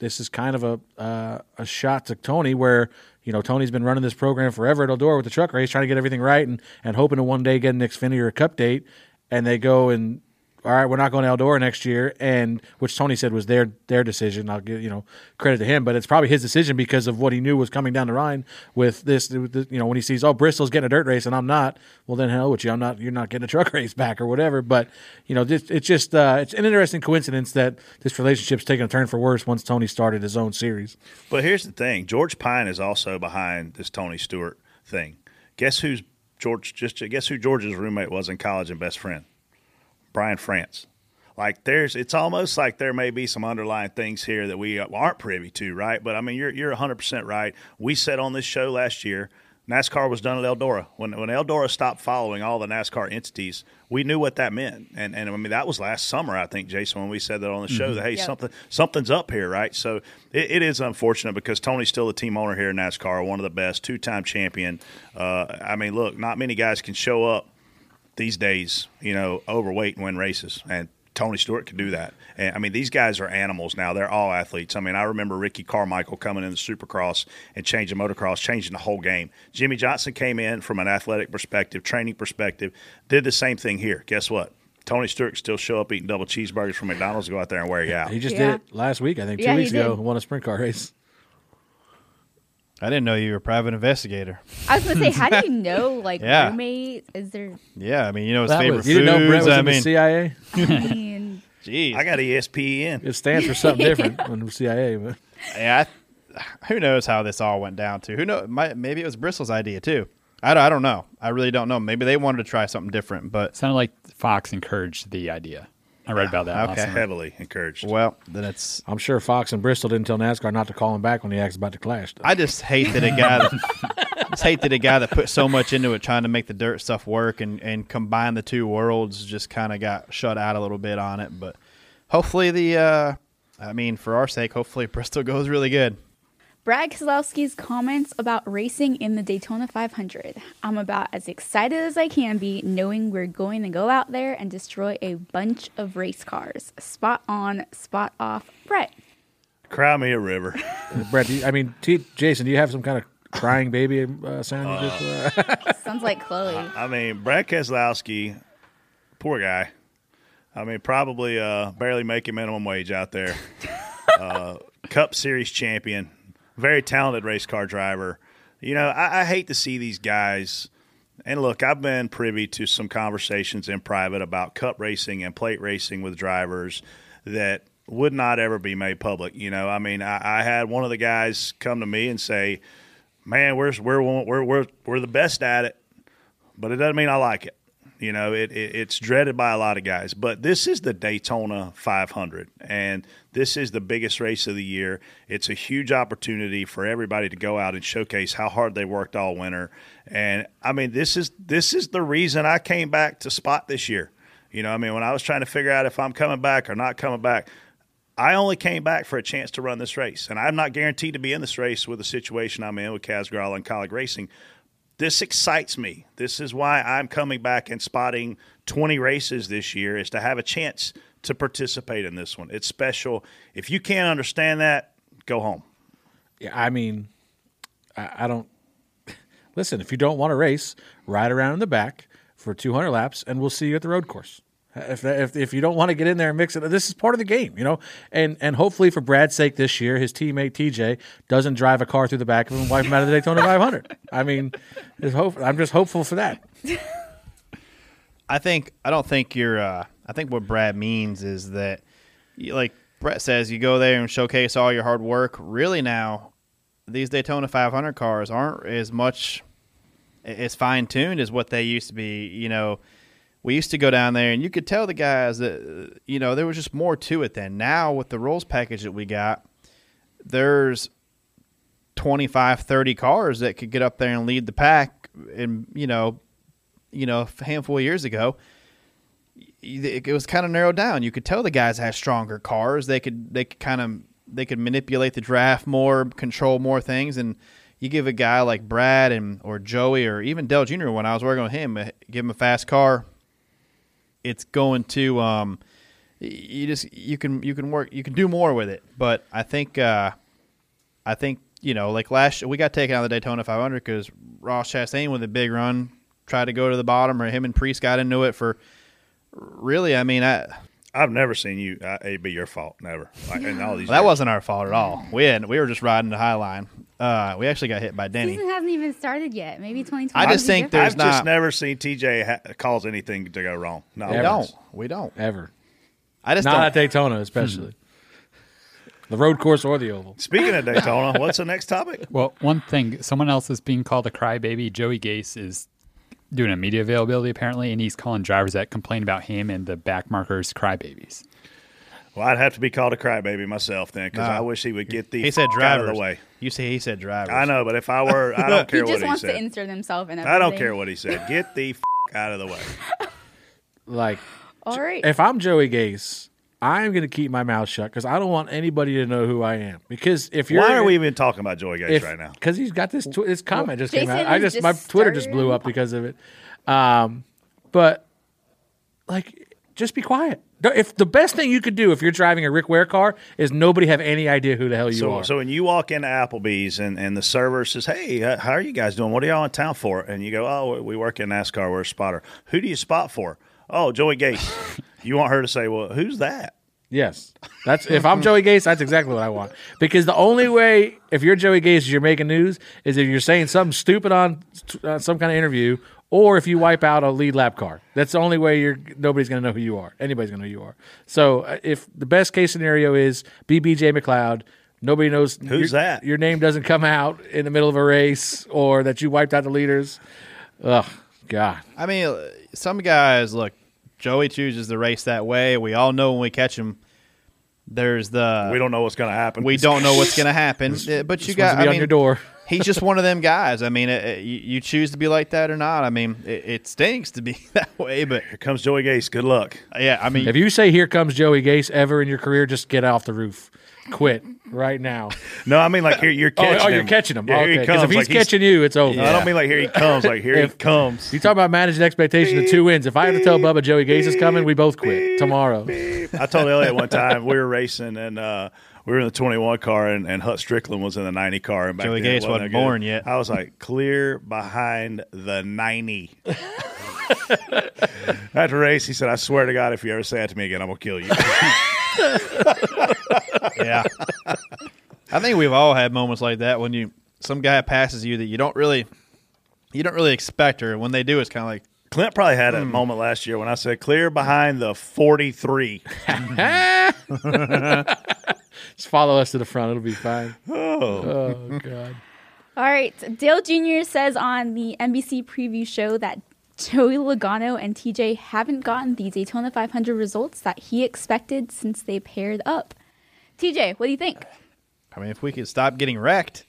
[0.01, 2.89] this is kind of a uh, a shot to Tony where
[3.23, 5.83] you know Tony's been running this program forever at Eldora with the truck race, trying
[5.83, 8.31] to get everything right and and hoping to one day get an Xfinity or a
[8.31, 8.85] Cup date,
[9.29, 10.21] and they go and
[10.63, 13.71] all right, we're not going to Eldora next year, and which Tony said was their
[13.87, 14.49] their decision.
[14.49, 15.03] I'll give you know
[15.37, 17.93] credit to him, but it's probably his decision because of what he knew was coming
[17.93, 18.45] down the line
[18.75, 19.29] with this.
[19.29, 21.77] with You know, when he sees oh Bristol's getting a dirt race and I'm not,
[22.05, 22.99] well then hell with you, I'm not.
[22.99, 24.61] You're not getting a truck race back or whatever.
[24.61, 24.87] But
[25.25, 28.89] you know, this, it's just uh, it's an interesting coincidence that this relationship's taken a
[28.89, 30.95] turn for worse once Tony started his own series.
[31.29, 35.17] But here's the thing: George Pyne is also behind this Tony Stewart thing.
[35.57, 36.03] Guess who's
[36.37, 36.73] George?
[36.73, 39.25] Just guess who George's roommate was in college and best friend,
[40.13, 40.87] Brian France.
[41.37, 45.17] Like there's, it's almost like there may be some underlying things here that we aren't
[45.17, 46.03] privy to, right?
[46.03, 47.55] But I mean, you're you're 100 percent right.
[47.79, 49.29] We said on this show last year,
[49.69, 50.87] NASCAR was done at Eldora.
[50.97, 55.15] When when Eldora stopped following all the NASCAR entities, we knew what that meant, and
[55.15, 57.61] and I mean that was last summer, I think, Jason, when we said that on
[57.61, 58.25] the show that hey Yep.
[58.25, 59.73] something something's up here, right?
[59.73, 59.97] So
[60.33, 63.43] it, it is unfortunate because Tony's still the team owner here in NASCAR, one of
[63.43, 64.79] the best, two time champion.
[65.15, 67.47] Uh, I mean, look, not many guys can show up
[68.21, 70.61] these days, you know, overweight and win races.
[70.69, 72.13] And Tony Stewart could do that.
[72.37, 73.93] And I mean, these guys are animals now.
[73.93, 74.75] They're all athletes.
[74.75, 78.77] I mean, I remember Ricky Carmichael coming in the supercross and changing motocross, changing the
[78.79, 79.31] whole game.
[79.51, 82.71] Jimmie Johnson came in from an athletic perspective, training perspective,
[83.09, 84.03] did the same thing here.
[84.05, 84.53] Guess what?
[84.85, 87.83] Tony Stewart still show up eating double cheeseburgers from McDonald's, go out there and wear
[87.83, 88.11] you out.
[88.11, 88.51] He just Yeah.
[88.51, 90.93] did it last week, I think, two Yeah, weeks ago, won a sprint car race.
[92.81, 94.39] I didn't know you were a private investigator.
[94.67, 96.49] I was gonna say, how do you know like Yeah.
[96.49, 97.05] roommate?
[97.13, 97.51] Is there?
[97.75, 99.45] Yeah, I mean, you know his That favorite was- you didn't know Brett foods.
[99.47, 100.35] was I in the mean, CIA?
[100.53, 103.05] I mean, geez, I got E ESPN.
[103.05, 105.15] It stands for something different than the CIA, but
[105.55, 105.85] yeah,
[106.35, 108.15] I, who knows how this all went down to?
[108.15, 108.45] Who know?
[108.47, 110.07] Might, maybe it was Bristol's idea too.
[110.43, 111.05] I, don't- I don't know.
[111.21, 111.79] I really don't know.
[111.79, 115.67] Maybe they wanted to try something different, but Sounded like Fox encouraged the idea.
[116.11, 116.69] I read about that.
[116.71, 116.81] Okay.
[116.81, 116.91] summer.
[116.99, 117.87] Heavily encouraged.
[117.89, 118.81] well, then it's.
[118.87, 121.39] I'm sure Fox and Bristol didn't tell NASCAR not to call him back when he
[121.39, 122.13] asked about the clash.
[122.13, 122.21] though.
[122.25, 125.47] I just hate that a guy that just hate that a guy that put so
[125.47, 128.67] much into it trying to make the dirt stuff work and, and combine the two
[128.67, 131.31] worlds just kind of got shut out a little bit on it.
[131.39, 131.55] But
[132.09, 133.13] hopefully the uh,
[133.59, 135.97] I mean for our sake, hopefully Bristol goes really good.
[136.63, 140.37] Brad Keselowski's comments about racing in the Daytona 500.
[140.61, 144.33] I'm about as excited as I can be knowing we're going to go out there
[144.39, 146.71] and destroy a bunch of race cars.
[146.77, 148.47] Spot on, spot off.
[148.67, 148.93] Brett.
[149.69, 150.53] Cry me a river.
[151.09, 154.05] Brett, do you, I mean, T- Jason, do you have some kind of crying baby
[154.23, 154.83] uh, sound?
[154.83, 156.55] you just, uh, Sounds like Chloe.
[156.55, 158.39] I mean, Brad Keselowski,
[159.17, 159.71] poor guy.
[160.55, 163.35] I mean, probably uh, barely making minimum wage out there.
[164.19, 164.57] uh,
[164.89, 166.11] Cup Series champion,
[166.61, 168.19] very talented race car driver.
[168.61, 170.69] You know, I, I hate to see these guys.
[171.25, 175.59] And look, I've been privy to some conversations in private about cup racing and plate
[175.59, 176.81] racing with drivers
[177.25, 179.35] that would not ever be made public.
[179.35, 182.19] You know, I mean, I, I had one of the guys come to me and
[182.19, 182.61] say,
[183.25, 185.75] "Man, we're we're we're we're we're the best at it,
[186.57, 187.57] but it doesn't mean I like it.
[188.01, 190.15] You know, it, it it's dreaded by a lot of guys.
[190.15, 194.99] But this is the Daytona 500, and this is the biggest race of the year.
[195.27, 199.15] It's a huge opportunity for everybody to go out and showcase how hard they worked
[199.15, 199.69] all winter.
[200.07, 203.87] And I mean, this is this is the reason I came back to spot this
[203.87, 204.09] year.
[204.49, 206.71] You know, I mean, when I was trying to figure out if I'm coming back
[206.71, 207.49] or not coming back,
[208.17, 211.13] I only came back for a chance to run this race, and I'm not guaranteed
[211.13, 213.91] to be in this race with the situation I'm in with Kaz Grala and Kaulig
[213.91, 214.27] Racing.
[215.01, 216.05] This excites me.
[216.17, 218.37] This is why I'm coming back and spotting
[218.67, 220.93] 20 races this year is to have a chance
[221.23, 222.51] to participate in this one.
[222.51, 223.25] It's special.
[223.55, 224.93] If you can't understand that,
[225.25, 225.63] go home.
[226.39, 227.07] yeah, I mean,
[227.97, 228.47] I, I don't.
[229.55, 230.75] Listen, if you don't want to race,
[231.07, 234.07] ride around in the back for 200 laps, and we'll see you at the road
[234.07, 234.43] course.
[234.73, 236.93] If, if, if you don't want to get in there and mix it, this is
[236.93, 237.79] part of the game, you know.
[238.11, 240.97] And and hopefully for Brad's sake this year, his teammate TJ
[241.27, 243.13] doesn't drive a car through the back of him and wipe him out of the
[243.13, 243.97] Daytona 500.
[244.13, 244.53] I mean,
[245.11, 246.43] hope, I'm just hopeful for that.
[248.29, 249.59] I think I don't think you're.
[249.59, 251.81] Uh, I think what Brad means is that,
[252.37, 255.35] you, like Brett says, you go there and showcase all your hard work.
[255.37, 256.31] Really, now
[256.87, 259.43] these Daytona 500 cars aren't as much
[260.23, 262.27] as fine tuned as what they used to be.
[262.27, 262.79] You know,
[263.43, 266.35] we used to go down there and you could tell the guys that you know
[266.35, 267.33] there was just more to it.
[267.33, 269.45] Then now with the rules package that we got,
[270.23, 270.89] there's
[271.95, 276.19] 25, 30 cars that could get up there and lead the pack, and you know
[276.91, 278.37] you know, a handful of years ago,
[279.61, 281.03] it, was kind of narrowed down.
[281.03, 282.87] You could tell the guys had stronger cars.
[282.87, 287.17] They could they could kind of they could manipulate the draft more, control more things,
[287.17, 287.35] and
[287.79, 290.89] you give a guy like Brad and or Joey or even Dale Jr.
[290.89, 293.05] When I was working with him, uh, give him a fast car.
[294.23, 295.59] It's going to um,
[296.19, 298.83] you just you can you can work you can do more with it.
[298.97, 300.11] But I think uh,
[301.05, 304.09] I think you know like last we got taken out of the Daytona 500 because
[304.39, 305.91] Ross Chastain with a big run
[306.27, 308.57] tried to go to the bottom, or him and Preece got into it for.
[309.33, 310.45] Really, I mean, I,
[310.93, 311.77] I've never seen you.
[311.81, 312.75] Uh, it be your fault.
[312.81, 313.09] Never.
[313.29, 314.03] Like, in all these that years.
[314.05, 315.05] wasn't our fault at all.
[315.11, 316.67] We had, we were just riding the high line.
[316.99, 318.33] Uh, we actually got hit by Denny.
[318.33, 319.59] Season hasn't even started yet.
[319.61, 320.11] Maybe 2020.
[320.13, 320.71] I just will be think different.
[320.71, 321.11] there's I've not.
[321.13, 323.83] just never seen TJ ha- cause anything to go wrong.
[323.95, 324.23] No, we Ever.
[324.23, 324.51] don't.
[324.73, 325.13] We don't.
[325.17, 325.51] Ever.
[326.23, 326.63] I just Not don't.
[326.65, 327.73] at Daytona, especially.
[329.09, 330.15] the road course or the oval.
[330.19, 332.05] Speaking of Daytona, what's the next topic?
[332.11, 334.71] Well, one thing, someone else is being called a crybaby.
[334.71, 335.67] Joey Gase is
[336.33, 339.75] doing a media availability apparently, and he's calling drivers that complain about him and the
[339.77, 341.25] back markers crybabies.
[342.15, 344.37] Well, I'd have to be called a crybaby myself then, because Nah.
[344.37, 345.83] I wish he would get the he said fuck drivers.
[345.83, 346.19] out of the way.
[346.41, 347.33] You say he said drivers.
[347.33, 349.35] I know, but if I were, I don't care just what he wants to said.
[349.37, 350.35] insert himself in everything.
[350.35, 351.25] I don't care what he said.
[351.29, 351.69] Get the
[352.11, 352.59] f- out of the way.
[353.85, 354.19] Like,
[354.63, 355.05] All right.
[355.05, 356.27] if I'm Joey Gase,
[356.61, 359.41] I'm going to keep my mouth shut because I don't want anybody to know who
[359.41, 359.79] I am.
[359.87, 362.31] Because if you're Why are we even talking about Joey Gase if, right now?
[362.33, 364.25] Because he's got this tw- this comment just came out.
[364.27, 366.15] I was just, my just Twitter just blew up because of it.
[366.67, 367.23] Um,
[367.71, 368.07] but
[369.07, 370.41] like, just be quiet.
[370.63, 373.51] If the best thing you could do if you're driving a Rick Ware car is
[373.51, 375.23] nobody have any idea who the hell you So, are.
[375.23, 378.61] so when you walk into Applebee's and, and the server says, "Hey, uh, how are
[378.61, 379.11] you guys doing?
[379.11, 381.71] What are y'all in town for?" and you go, "Oh, we work in NASCAR.
[381.71, 383.39] We're a spotter." Who do you spot for?
[383.71, 384.79] Oh, Joey Gase.
[385.03, 386.55] you want her to say, "Well, who's that?"
[386.89, 387.33] Yes,
[387.65, 389.53] that's if I'm Joey Gase, that's exactly what I want.
[389.79, 393.47] Because the only way, if you're Joey Gase, you're making news, is if you're saying
[393.47, 394.43] something stupid on
[394.83, 395.77] uh, some kind of interview,
[396.09, 397.81] or if you wipe out a lead lap car.
[397.95, 398.77] That's the only way you're.
[398.97, 399.93] Nobody's going to know who you are.
[399.99, 400.75] Anybody's going to know who you are.
[401.05, 404.43] So uh, if the best case scenario is be BJ McLeod,
[404.81, 406.03] Nobody knows Who's your, that?
[406.03, 409.33] Your name doesn't come out in the middle of a race, or that you wiped
[409.33, 409.99] out the leaders.
[410.63, 410.85] Ugh,
[411.27, 411.59] God.
[411.77, 412.15] I mean,
[412.53, 413.53] some guys look.
[414.01, 415.57] Joey chooses the race that way.
[415.57, 416.79] We all know when we catch him.
[417.67, 419.43] There's the we don't know what's going to happen.
[419.45, 420.73] we don't know what's going to happen.
[420.91, 422.19] Uh, but you Supposed got to be I on mean, your door.
[422.47, 423.61] he's just one of them guys.
[423.61, 425.83] I mean, uh, uh, you, you choose to be like that or not.
[425.83, 429.09] I mean, it, it stinks to be that way, but Here comes Joey Gase.
[429.09, 429.57] Good luck.
[429.79, 432.67] yeah, I mean, If you say "Here comes Joey Gase" ever in your career, just
[432.67, 433.51] get off the roof.
[433.91, 435.09] Quit right now.
[435.45, 436.73] No, I mean like here you're Oh, catching oh, him.
[436.73, 437.27] you're catching him.
[437.27, 437.83] Yeah, here okay, he because comes.
[437.83, 438.95] if he's like catching you, it's over.
[438.95, 440.03] No, I don't mean like here he comes.
[440.05, 441.13] Like here If- he comes.
[441.13, 442.85] You talk about managing expectations of two wins.
[442.85, 445.65] If I have to tell Bubba Joey Gase is coming, we both quit tomorrow.
[445.69, 448.49] I told Elliott one time we were racing and uh,
[448.85, 451.69] we were in the 21 car and, and Hut Stricklin was in the 90 car.
[451.69, 452.63] And back Joey then it Gase wasn't that good.
[452.63, 453.05] born yet.
[453.07, 456.11] I was like, clear behind the 90.
[458.33, 460.45] After race, he said, I swear to God, if you ever say that to me
[460.45, 461.09] again, I'm going to kill you.
[463.57, 463.83] yeah.
[465.11, 468.25] I think we've all had moments like that when you some guy passes you that
[468.25, 468.85] you don't really
[469.73, 472.53] you don't really expect, or when they do, it's kind of like Clint probably had
[472.53, 472.61] Hmm.
[472.61, 475.83] a moment last year when I said, clear behind the 43.
[478.77, 479.71] Just follow us to the front.
[479.71, 480.35] It'll be fine.
[480.49, 480.81] Oh.
[480.81, 481.95] Oh God.
[482.57, 482.93] All right.
[483.17, 483.83] Dale Jr.
[483.83, 486.19] says on the NBC preview show that
[486.57, 491.99] Joey Logano and TJ haven't gotten the Daytona 500 results that he expected since they
[491.99, 492.73] paired up.
[493.41, 494.23] TJ, what do you think?
[494.95, 496.45] I mean, if we could stop getting wrecked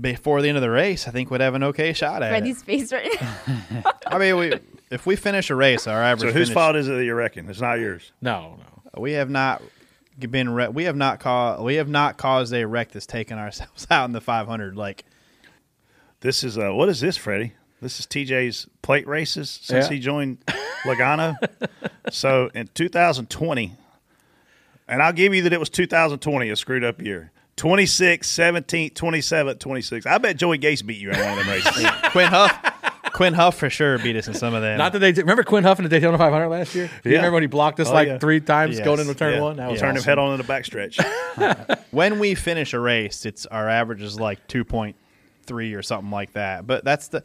[0.00, 2.38] before the end of the race, I think we'd have an okay shot at it.
[2.38, 3.92] Freddie's face right now.
[4.06, 4.52] I mean, we
[4.90, 6.32] if we finish a race, our average.
[6.32, 7.48] So whose finish- fault is it that you reckon?
[7.48, 8.12] It's not yours.
[8.20, 9.00] No, no.
[9.00, 9.62] We have not
[10.18, 10.48] been.
[10.50, 11.62] Re- we have not caused.
[11.62, 14.76] We have not caused a wreck that's taken ourselves out in the 500.
[14.76, 15.04] Like
[16.20, 17.52] This is uh, what is this, Freddie?
[17.80, 19.92] This is TJ's plate races since Yeah.
[19.94, 20.38] he joined
[20.84, 21.36] Logano.
[22.10, 23.74] so in 2020,
[24.88, 27.32] and I'll give you that it was 2020, a screwed up year.
[27.56, 30.06] 26, 17, 27, 26.
[30.06, 31.72] I bet Joey Gase beat you in one of them races.
[32.10, 32.72] Quin Houff.
[33.14, 34.76] Quin Houff for sure beat us in some of them.
[34.76, 36.90] Not that they remember Quin Houff in the Daytona 500 last year.
[37.02, 37.20] Do you Yeah.
[37.20, 38.18] remember when he blocked us Oh, like yeah.
[38.18, 38.84] three times Yes.
[38.84, 39.40] going into turn Yeah.
[39.40, 39.56] one?
[39.56, 40.08] That was Turned him awesome.
[40.10, 41.78] head on in the backstretch.
[41.92, 44.96] when we finish a race, it's our average is like two point
[45.46, 46.66] three or something like that.
[46.66, 47.22] But that's the.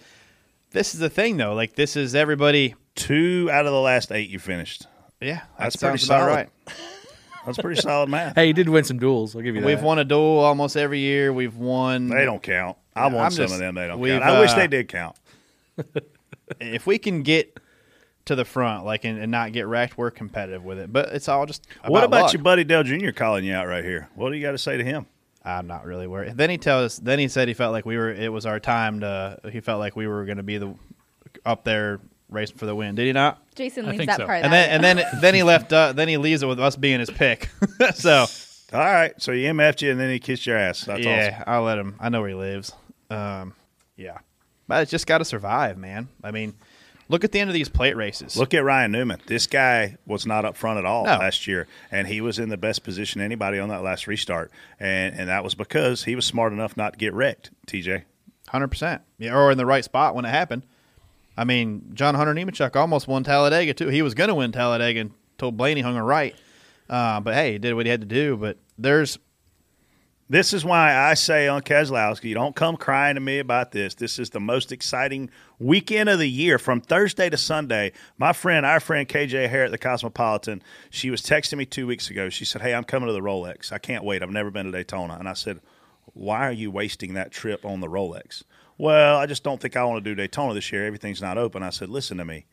[0.71, 1.53] This is the thing though.
[1.55, 2.75] Like this is everybody.
[2.95, 4.85] Two out of the last eight you finished.
[5.19, 6.35] Yeah, that That's sounds pretty about solid.
[6.35, 6.49] right.
[7.45, 8.35] That's pretty solid math.
[8.35, 9.35] Hey, he did win some duels.
[9.35, 9.67] I'll give you that.
[9.67, 11.33] We've won a duel almost every year.
[11.33, 12.07] We've won.
[12.09, 12.77] They don't count.
[12.95, 13.75] I Yeah, won I'm some just- of them.
[13.75, 14.23] They don't we've, count.
[14.23, 15.15] I wish uh, they did count.
[16.59, 17.57] If we can get
[18.25, 20.91] to the front, like and, and not get wrecked, we're competitive with it.
[20.91, 21.65] But it's all just.
[21.87, 22.33] What about luck.
[22.33, 23.11] your buddy Dale Jr.
[23.11, 24.09] calling you out right here?
[24.15, 25.05] What do you got to say to him?
[25.45, 26.35] I'm not really worried.
[26.35, 26.97] Then he tells.
[26.97, 28.11] Then he said he felt like we were.
[28.11, 29.39] It was our time to.
[29.49, 30.75] He felt like we were going to be the
[31.45, 32.95] up there racing for the win.
[32.95, 33.39] Did he not?
[33.55, 34.25] Jason leaves that so.
[34.25, 34.51] part And out.
[34.51, 35.71] then and then then he left.
[35.71, 37.49] Uh, then he leaves it with us being his pick.
[37.93, 38.25] so
[38.73, 39.13] All right.
[39.21, 40.81] So he MF'd you and then he kissed your ass.
[40.85, 41.43] That's yeah, awesome.
[41.47, 41.95] I'll let him.
[41.99, 42.71] I know where he lives.
[43.09, 43.53] Um,
[43.97, 44.19] yeah,
[44.67, 46.07] but it's just got to survive, man.
[46.23, 46.53] I mean,
[47.09, 48.37] look at the end of these plate races.
[48.37, 49.19] Look at Ryan Newman.
[49.27, 51.17] This guy was not up front at all No.
[51.17, 55.13] last year, and he was in the best position anybody on that last restart, and
[55.19, 57.51] and that was because he was smart enough not to get wrecked.
[57.67, 58.03] TJ.
[58.47, 59.01] hundred percent.
[59.17, 60.63] Yeah, or in the right spot when it happened.
[61.41, 63.87] I mean, John Hunter Nemechek almost won Talladega too.
[63.87, 66.35] He was going to win Talladega until Blaney hung a right.
[66.87, 68.37] Uh, but hey, he did what he had to do.
[68.37, 69.17] But there's
[70.29, 73.95] This is why I say on Keselowski, you don't come crying to me about this.
[73.95, 77.91] This is the most exciting weekend of the year from Thursday to Sunday.
[78.19, 80.61] My friend, our friend KJ Hare at the Cosmopolitan,
[80.91, 82.29] she was texting me two weeks ago.
[82.29, 83.71] She said, Hey, I'm coming to the Rolex.
[83.71, 84.21] I can't wait.
[84.21, 85.15] I've never been to Daytona.
[85.17, 85.59] And I said,
[86.13, 88.43] Why are you wasting that trip on the Rolex?
[88.81, 90.87] Well, I just don't think I want to do Daytona this year.
[90.87, 91.61] Everything's not open.
[91.61, 92.47] I said, Listen to me.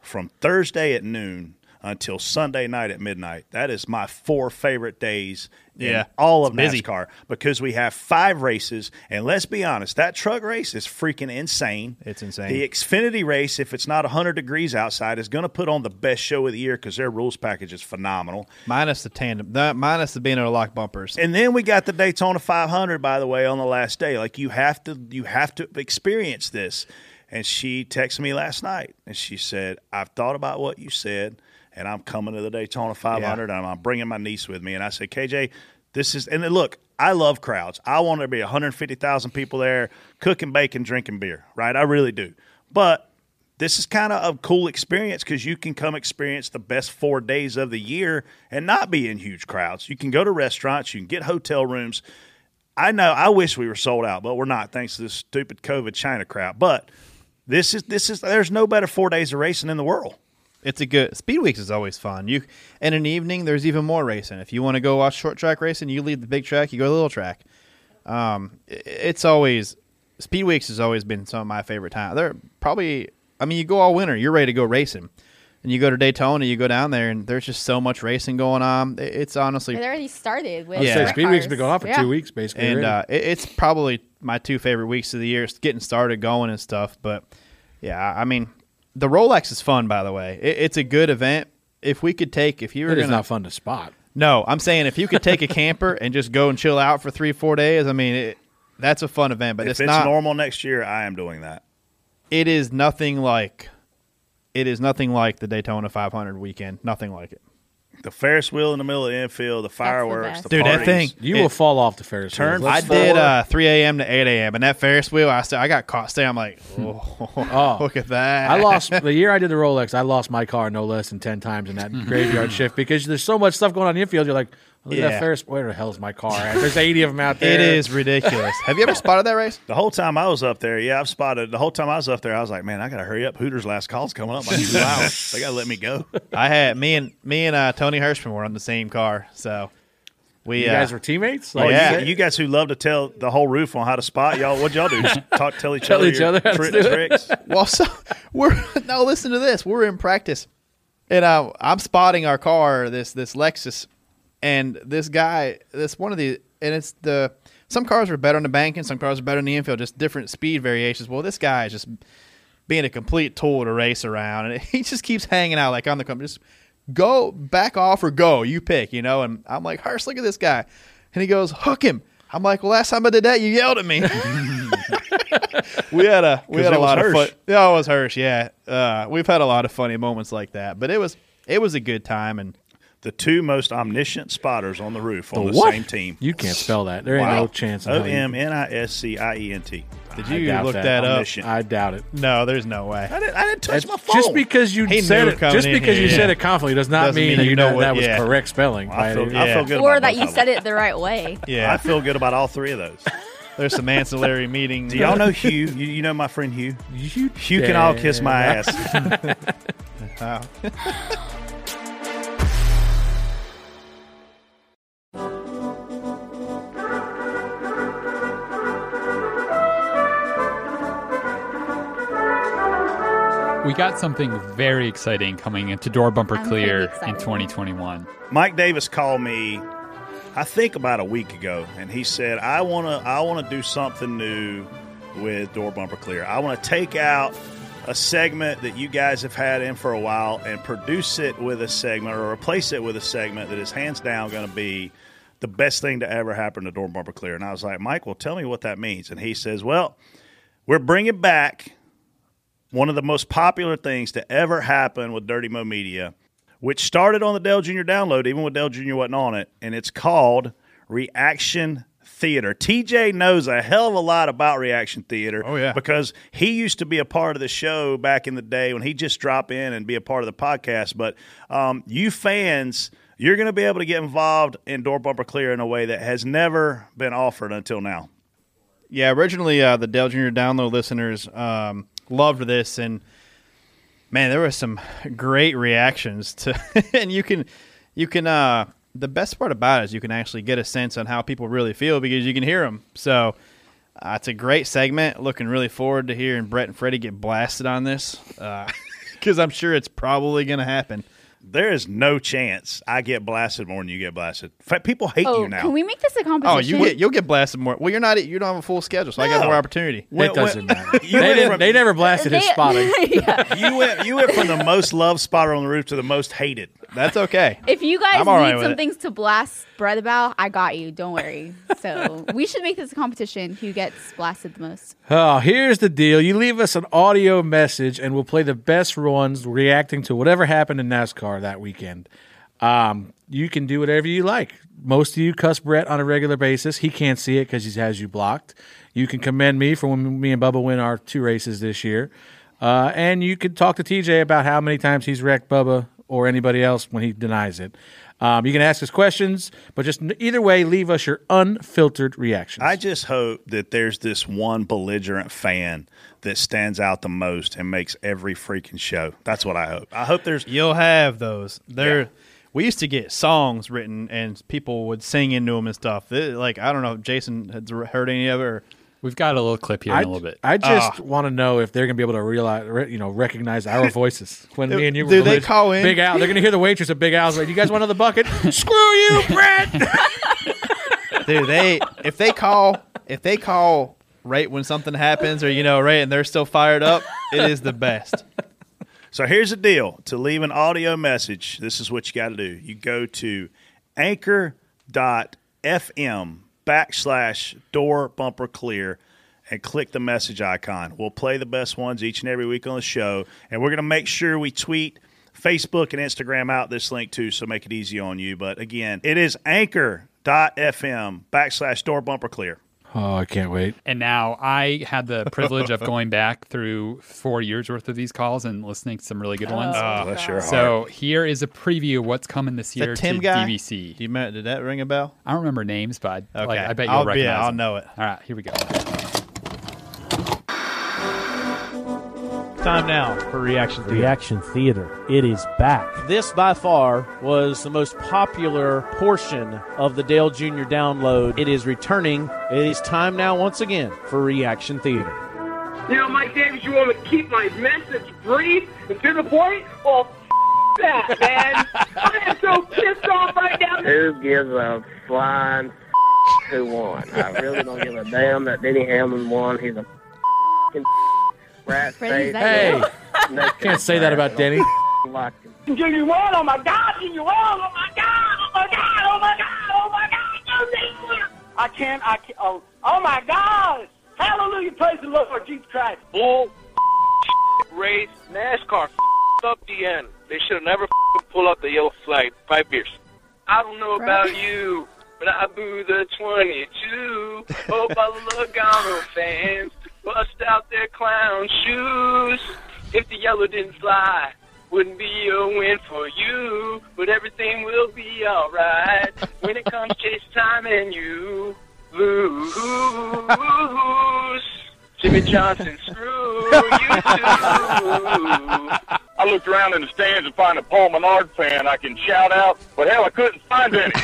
[0.00, 5.48] From Thursday at noon until Sunday night at midnight, that is my four favorite days
[5.78, 6.82] in Yeah, all of busy.
[6.82, 8.90] NASCAR because we have five races.
[9.08, 11.96] And let's be honest, that truck race is freaking insane.
[12.02, 12.52] It's insane.
[12.52, 15.88] The Xfinity race, if it's not 100 degrees outside, is going to put on the
[15.90, 18.48] best show of the year because their rules package is phenomenal.
[18.66, 21.16] minus the tandem, the, minus the being able to lock bumpers.
[21.16, 24.18] And then we got the Daytona 500, by the way, on the last day.
[24.18, 26.84] Like you have to, you have to experience this.
[27.32, 31.40] And she texted me last night, and she said, "I've thought about what you said,
[31.74, 34.84] and I'm coming to the Daytona 500, and I'm bringing my niece with me." And
[34.84, 35.50] I said, "KJ,
[35.92, 37.80] this is." And then look, I love crowds.
[37.84, 39.90] I want there to be 150,000 people there,
[40.20, 41.44] cooking bacon, drinking beer.
[41.54, 41.76] Right?
[41.76, 42.34] I really do.
[42.70, 43.10] But
[43.60, 47.20] this is kind of a cool experience because you can come experience the best four
[47.20, 49.90] days of the year and not be in huge crowds.
[49.90, 52.02] You can go to restaurants, you can get hotel rooms.
[52.74, 55.60] I know I wish we were sold out, but we're not thanks to this stupid
[55.60, 56.58] COVID China crowd.
[56.58, 56.90] But
[57.46, 60.14] this is this is there's no better four days of racing in the world.
[60.62, 62.28] It's a good Speed Weeks is always fun.
[62.28, 62.42] You
[62.80, 64.38] and in the evening there's even more racing.
[64.40, 66.78] If you want to go watch short track racing, you leave the big track, you
[66.78, 67.40] go to the little track.
[68.06, 69.76] Um, i- it's always
[70.18, 72.14] Speed Weeks has always been some of my favorite time.
[72.16, 73.08] They're probably
[73.38, 75.08] I mean you go all winter, you're ready to go racing.
[75.62, 78.38] And you go to Daytona, you go down there, and there's just so much racing
[78.38, 78.98] going on.
[78.98, 80.94] It- It's honestly It already started with Yeah.
[80.94, 81.48] say sprint Speed Week's cars.
[81.50, 82.00] been going on for Yeah.
[82.00, 82.66] two weeks, basically.
[82.66, 85.44] and uh, it, it's probably my two favorite weeks of the year.
[85.44, 86.96] It's getting started, going and stuff.
[87.02, 87.24] But
[87.82, 88.48] yeah, I mean,
[88.94, 89.88] the Rolex is fun.
[89.88, 91.48] By the way, it, it's a good event.
[91.82, 93.92] If we could take, if you were it is gonna, not fun to spot.
[94.14, 97.02] no, I'm saying if you could take a camper and just go and chill out
[97.02, 97.86] for three, four days.
[97.86, 98.38] I mean, it,
[98.78, 99.56] that's a fun event.
[99.56, 100.04] But if it's, it's, not.
[100.04, 101.64] normal next year, I am doing that.
[102.30, 103.68] It is nothing like.
[104.52, 106.80] It is nothing like the Daytona 500 weekend.
[106.82, 107.40] Nothing like it.
[108.02, 110.42] The Ferris wheel in the middle of the infield, the fireworks, best.
[110.44, 111.12] the Dude, that parties.
[111.12, 112.48] thing- You It- will fall off the Ferris wheel.
[112.48, 112.96] Turn- Let's I Four.
[112.96, 113.98] did uh, 3 a.m.
[113.98, 114.54] to 8 a.m.
[114.54, 116.10] and that Ferris wheel, I still, I got caught.
[116.10, 117.76] Stay, I'm like, oh, Oh.
[117.78, 118.50] look at that.
[118.50, 119.92] I lost the year I did the Rolex.
[119.92, 123.22] I lost my car no less than ten times in that graveyard shift because there's
[123.22, 124.26] so much stuff going on in the infield.
[124.26, 124.48] You're like,
[124.84, 125.08] look at Yeah.
[125.10, 125.46] that Ferris.
[125.46, 126.56] Where the hell's my car at?
[126.56, 127.52] There's 80 of them out there.
[127.54, 128.54] It is ridiculous.
[128.66, 129.58] Have you ever spotted that race?
[129.66, 131.50] The whole time I was up there, yeah, I've spotted.
[131.50, 133.36] The whole time I was up there, I was like, man, I gotta hurry up.
[133.36, 134.46] Hooters' last call's coming up.
[134.46, 135.32] Like two hours.
[135.32, 136.06] They gotta let me go.
[136.32, 139.70] I had me and me and uh, Tony Hirschman were on the same car, so
[140.46, 141.54] we You uh, guys were teammates.
[141.54, 141.98] Oh, yeah.
[141.98, 144.56] you, you guys who love to tell the whole roof on how to spot y'all,
[144.56, 145.02] what'd y'all do?
[145.02, 147.28] Just talk, tell each Tell other, each your other tri- tricks.
[147.46, 147.84] well, so
[148.32, 148.54] we're
[148.86, 149.66] now listen to this.
[149.66, 150.46] We're in practice,
[151.10, 153.86] and uh, I'm spotting our car, this this Lexus,
[154.42, 157.32] and this guy, this one of the, and it's the
[157.68, 159.78] some cars are better on the bank and some cars are better in the infield,
[159.78, 161.08] just different speed variations.
[161.08, 161.88] Well, this guy is just
[162.66, 165.98] being a complete tool to race around, and he just keeps hanging out like on
[165.98, 166.26] the company.
[166.26, 166.40] Just
[166.92, 169.22] go back off or go, you pick, you know.
[169.22, 170.64] And I'm like, Harsh, look at this guy,
[171.14, 172.02] and he goes, hook him.
[172.32, 174.00] I'm like, well, last time I did that, you yelled at me.
[175.92, 177.28] we had a we had a lot of fun.
[177.46, 178.16] Yeah, it was Hirsch.
[178.16, 181.16] Yeah, uh, we've had a lot of funny moments like that, but it was
[181.46, 182.56] it was a good time, and
[183.02, 185.72] The two most omniscient spotters on the roof on the, what?
[185.72, 186.18] same team.
[186.20, 187.02] You can't spell that.
[187.06, 187.40] There ain't Wow.
[187.42, 187.86] no chance.
[187.86, 189.86] in O hell you- M N I S C I E N T.
[190.16, 190.82] did you look that.
[190.82, 191.26] that, up?
[191.46, 192.04] I doubt it.
[192.12, 193.08] No, there's no way.
[193.10, 194.16] I didn't, I didn't touch my phone.
[194.16, 196.90] Just because you He said it, just in because here, you said it confidently does
[196.90, 198.18] not Doesn't mean, mean that you you know know what- that was yeah.
[198.18, 198.90] correct spelling.
[198.90, 200.98] I by feel, any- I feel good Or about that you said it the right
[200.98, 201.38] way.
[201.48, 203.02] Yeah, I feel good about all three of those.
[203.56, 204.88] there's some ancillary meeting.
[204.88, 205.50] Do y'all know Hugh?
[205.68, 206.76] You, you know my friend Hugh?
[206.94, 209.36] You Hugh can all kiss my dare.
[210.20, 210.46] ass.
[223.70, 228.04] We got something very exciting coming into Door Bumper I'm Clear in 2021.
[228.32, 229.60] Mike Davis called me,
[230.34, 233.56] I think about a week ago, and he said, "I want to, I want to
[233.56, 234.66] do something new
[235.18, 236.24] with Door Bumper Clear.
[236.24, 237.32] I want to take out
[237.86, 241.62] a segment that you guys have had in for a while and produce it with
[241.62, 244.90] a segment or replace it with a segment that is hands down going to be."
[245.38, 247.36] The best thing to ever happen to Door Bumper Clear.
[247.36, 249.10] And I was like, Mike, well, tell me what that means.
[249.10, 249.96] And he says, Well,
[250.66, 251.76] we're bringing back
[252.70, 256.14] one of the most popular things to ever happen with Dirty Mo Media,
[256.60, 257.82] which started on the Dale Jr.
[257.82, 258.94] download, even when Dale Jr.
[258.94, 260.52] wasn't on it, and it's called
[260.88, 262.54] Reaction Theater.
[262.54, 265.42] TJ knows a hell of a lot about Reaction Theater.
[265.44, 265.72] Oh, yeah.
[265.72, 268.82] Because he used to be a part of the show back in the day when
[268.82, 270.96] he just drop in and be a part of the podcast.
[270.96, 271.14] But
[271.48, 275.52] um, you fans, you're going to be able to get involved in Door Bumper Clear
[275.52, 278.10] in a way that has never been offered until now.
[278.90, 280.28] Yeah, originally uh, the Dale Jr.
[280.28, 283.00] download listeners um, loved this, and
[284.10, 284.80] man, there were some
[285.16, 286.60] great reactions to.
[286.92, 287.46] and you can,
[287.94, 288.26] you can.
[288.26, 291.22] Uh, the best part about it is you can actually get a sense on how
[291.22, 292.82] people really feel because you can hear them.
[292.94, 293.34] So
[294.02, 295.22] uh, it's a great segment.
[295.22, 298.16] Looking really forward to hearing Brett and Freddie get blasted on this
[299.12, 301.04] because I'm sure it's probably going to happen.
[301.42, 304.52] There is no chance I get blasted more than you get blasted.
[304.60, 305.62] In fact, people hate Oh, you now.
[305.62, 306.78] can we make this a Oh, competition?
[306.78, 307.76] you get you'll get blasted more.
[307.80, 308.22] Well, you're not.
[308.24, 309.46] You don't have a full schedule, so I got No.
[309.46, 310.06] more opportunity.
[310.10, 310.98] When- It doesn't when- matter.
[311.02, 312.92] You they, didn't, from- they never blasted his They- spotting.
[313.10, 313.54] Yeah.
[313.56, 316.32] you went you went from the most loved spotter on the roof to the most
[316.32, 316.70] hated.
[316.94, 317.58] That's okay.
[317.68, 318.76] If you guys I'm all right need with some it.
[318.76, 320.90] things to blast Brett about, I got you.
[320.90, 321.54] Don't worry.
[321.80, 323.54] So we should make this a competition.
[323.60, 324.96] Who gets blasted the most?
[325.08, 326.20] Oh, here's the deal.
[326.20, 330.46] You leave us an audio message, and we'll play the best ones reacting to whatever
[330.46, 332.08] happened in NASCAR that weekend.
[332.60, 334.54] Um, you can do whatever you like.
[334.82, 336.78] Most of you cuss Brett on a regular basis.
[336.78, 338.54] He can't see it because he has you blocked.
[338.92, 342.10] You can commend me for when me and Bubba win our two races this year.
[342.60, 346.26] Uh, and you could talk to TJ about how many times he's wrecked Bubba or
[346.26, 347.76] anybody else when he denies it.
[348.20, 352.62] Um, you can ask us questions, but just either way, leave us your unfiltered reactions.
[352.62, 355.88] I just hope that there's this one belligerent fan
[356.20, 359.14] that stands out the most and makes every freaking show.
[359.24, 359.88] That's what I hope.
[359.92, 361.60] I hope there's You'll have those.
[361.66, 362.06] There, Yeah.
[362.52, 366.12] we used to get songs written and people would sing into them and stuff.
[366.12, 368.44] It- like I don't know, if Jason has heard any of it.
[368.44, 368.62] Or,
[369.02, 370.38] We've got a little clip here I, in a little bit.
[370.44, 371.02] I just Ah.
[371.02, 373.66] want to know if they're going to be able to realize, re, you know, recognize
[373.66, 375.08] our voices when me and you.
[375.08, 375.82] Do were they call in?
[375.82, 376.18] Big Al?
[376.18, 378.26] They're going to hear the waitress at Big Al's like, "You guys want another bucket?
[378.50, 379.72] Screw you, Brett."
[381.26, 382.76] dude, they if they call
[383.06, 386.82] if they call right when something happens or you know right and they're still fired
[386.82, 388.24] up, it is the best.
[389.10, 392.36] So here's the deal to leave an audio message, this is what you got to
[392.36, 392.60] do.
[392.62, 393.48] You go to
[393.96, 394.54] anchor.fm
[396.66, 398.98] backslash door bumper clear
[399.50, 400.94] and click the message icon.
[400.96, 403.24] We'll play the best ones each and every week on the show.
[403.50, 404.98] And we're going to make sure we tweet
[405.38, 408.36] Facebook and Instagram out this link too, so make it easy on you.
[408.36, 412.58] But again, it is anchor.fm backslash door bumper clear.
[412.94, 413.74] Oh, I can't wait.
[413.86, 418.12] And now I had the privilege of going back through four years worth of these
[418.12, 419.74] calls and listening to some really good ones.
[419.76, 420.50] Oh, oh, bless your heart.
[420.50, 423.46] so here is a preview of what's coming this year Tim to guy?
[423.46, 423.96] DVC.
[423.96, 425.14] Do you ma- did that ring a bell?
[425.24, 427.46] I don't remember names, but I, Okay, like, I bet you'll I'll, recognize yeah, I'll
[427.48, 427.56] them.
[427.56, 427.86] know it.
[427.96, 428.52] All right, here we go.
[432.62, 433.96] Time now for Reaction Theater.
[434.00, 435.06] Reaction Theater.
[435.08, 435.88] It is back.
[436.06, 440.64] This, by far, was the most popular portion of the Dale Jr.
[440.64, 441.38] download.
[441.38, 442.28] It is returning.
[442.52, 445.10] It is time now, once again, for Reaction Theater.
[445.88, 449.24] You know, Mike Davis, you want me to keep my message brief and to the
[449.24, 449.64] point?
[449.82, 451.66] Well, f- that, man.
[451.96, 453.82] I am so pissed off right now.
[453.82, 455.72] Who gives a flying
[456.50, 457.08] who won?
[457.14, 459.58] I really don't give a damn that Denny Hamlin won.
[459.58, 460.84] He's a f***ing
[461.70, 462.92] rat Freddie, is face.
[463.28, 464.60] Hey, can't say that about Denny.
[465.06, 465.32] Like.
[465.66, 469.36] You won, oh my God, you won, oh my God, oh my God, oh my
[469.38, 471.22] God, oh my God, you won.
[471.56, 473.88] I can't, I can't, oh, oh my God.
[474.18, 476.00] Hallelujah, praise the Lord, Jesus Christ.
[476.12, 476.50] Bull,
[477.72, 478.88] race, NASCAR,
[479.44, 480.08] up the end.
[480.28, 480.86] They should have never
[481.32, 482.32] pull up the yellow flag.
[482.48, 482.88] Five beers.
[483.48, 484.86] I don't know about you,
[485.18, 487.44] but I boo the 22.
[487.68, 489.72] Hope all the Logano fans
[490.04, 492.40] bust out their clown shoes.
[492.92, 494.32] If the yellow didn't fly,
[494.70, 500.22] wouldn't be a win for you, but everything will be alright when it comes chase
[500.34, 501.56] time and you
[501.92, 502.54] lose.
[504.98, 507.02] Jimmie Johnson, screw you
[508.88, 509.06] too.
[509.20, 512.32] I looked around in the stands and find a Paul Menard fan I can shout
[512.32, 513.92] out, but hell, I couldn't find any.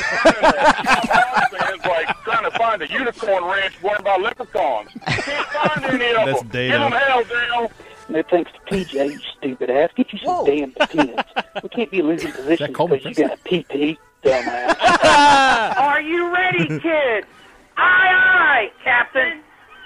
[1.57, 4.91] fans like trying to find a unicorn ranch run by leprechauns.
[5.07, 6.49] Can't find any of That's them.
[6.49, 6.71] Dale.
[6.71, 7.73] Give them hell, Dale.
[8.11, 9.89] No thanks to PJ, you stupid ass.
[9.97, 11.23] Get you some damn depends.
[11.63, 14.77] We can't be losing positions Coleman because you got a PP, dumbass.
[15.79, 17.27] Are you ready, kids?
[17.79, 19.41] Aye, aye, Captain.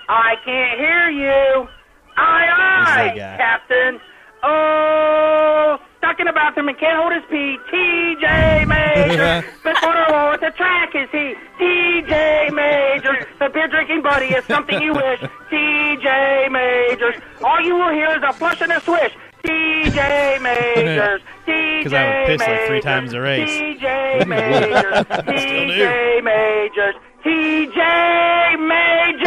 [0.09, 1.69] I can't hear you.
[2.17, 3.37] Aye, aye, that guy?
[3.37, 4.01] Captain.
[4.43, 7.59] Oh, stuck in the bathroom and can't hold his pee.
[7.71, 9.47] TJ Major.
[9.63, 11.35] Before the war at the track is he.
[11.59, 13.27] TJ Major.
[13.39, 15.21] The beer drinking buddy is something you wish.
[15.51, 17.17] TJ Majors.
[17.43, 19.13] All you will hear is a flush and a swish.
[19.45, 21.23] TJ Majors.
[21.51, 23.51] Because I would piss like three times a race.
[23.51, 25.05] TJ Majors.
[25.07, 26.95] TJ Majors.
[27.25, 29.27] TJ Majors.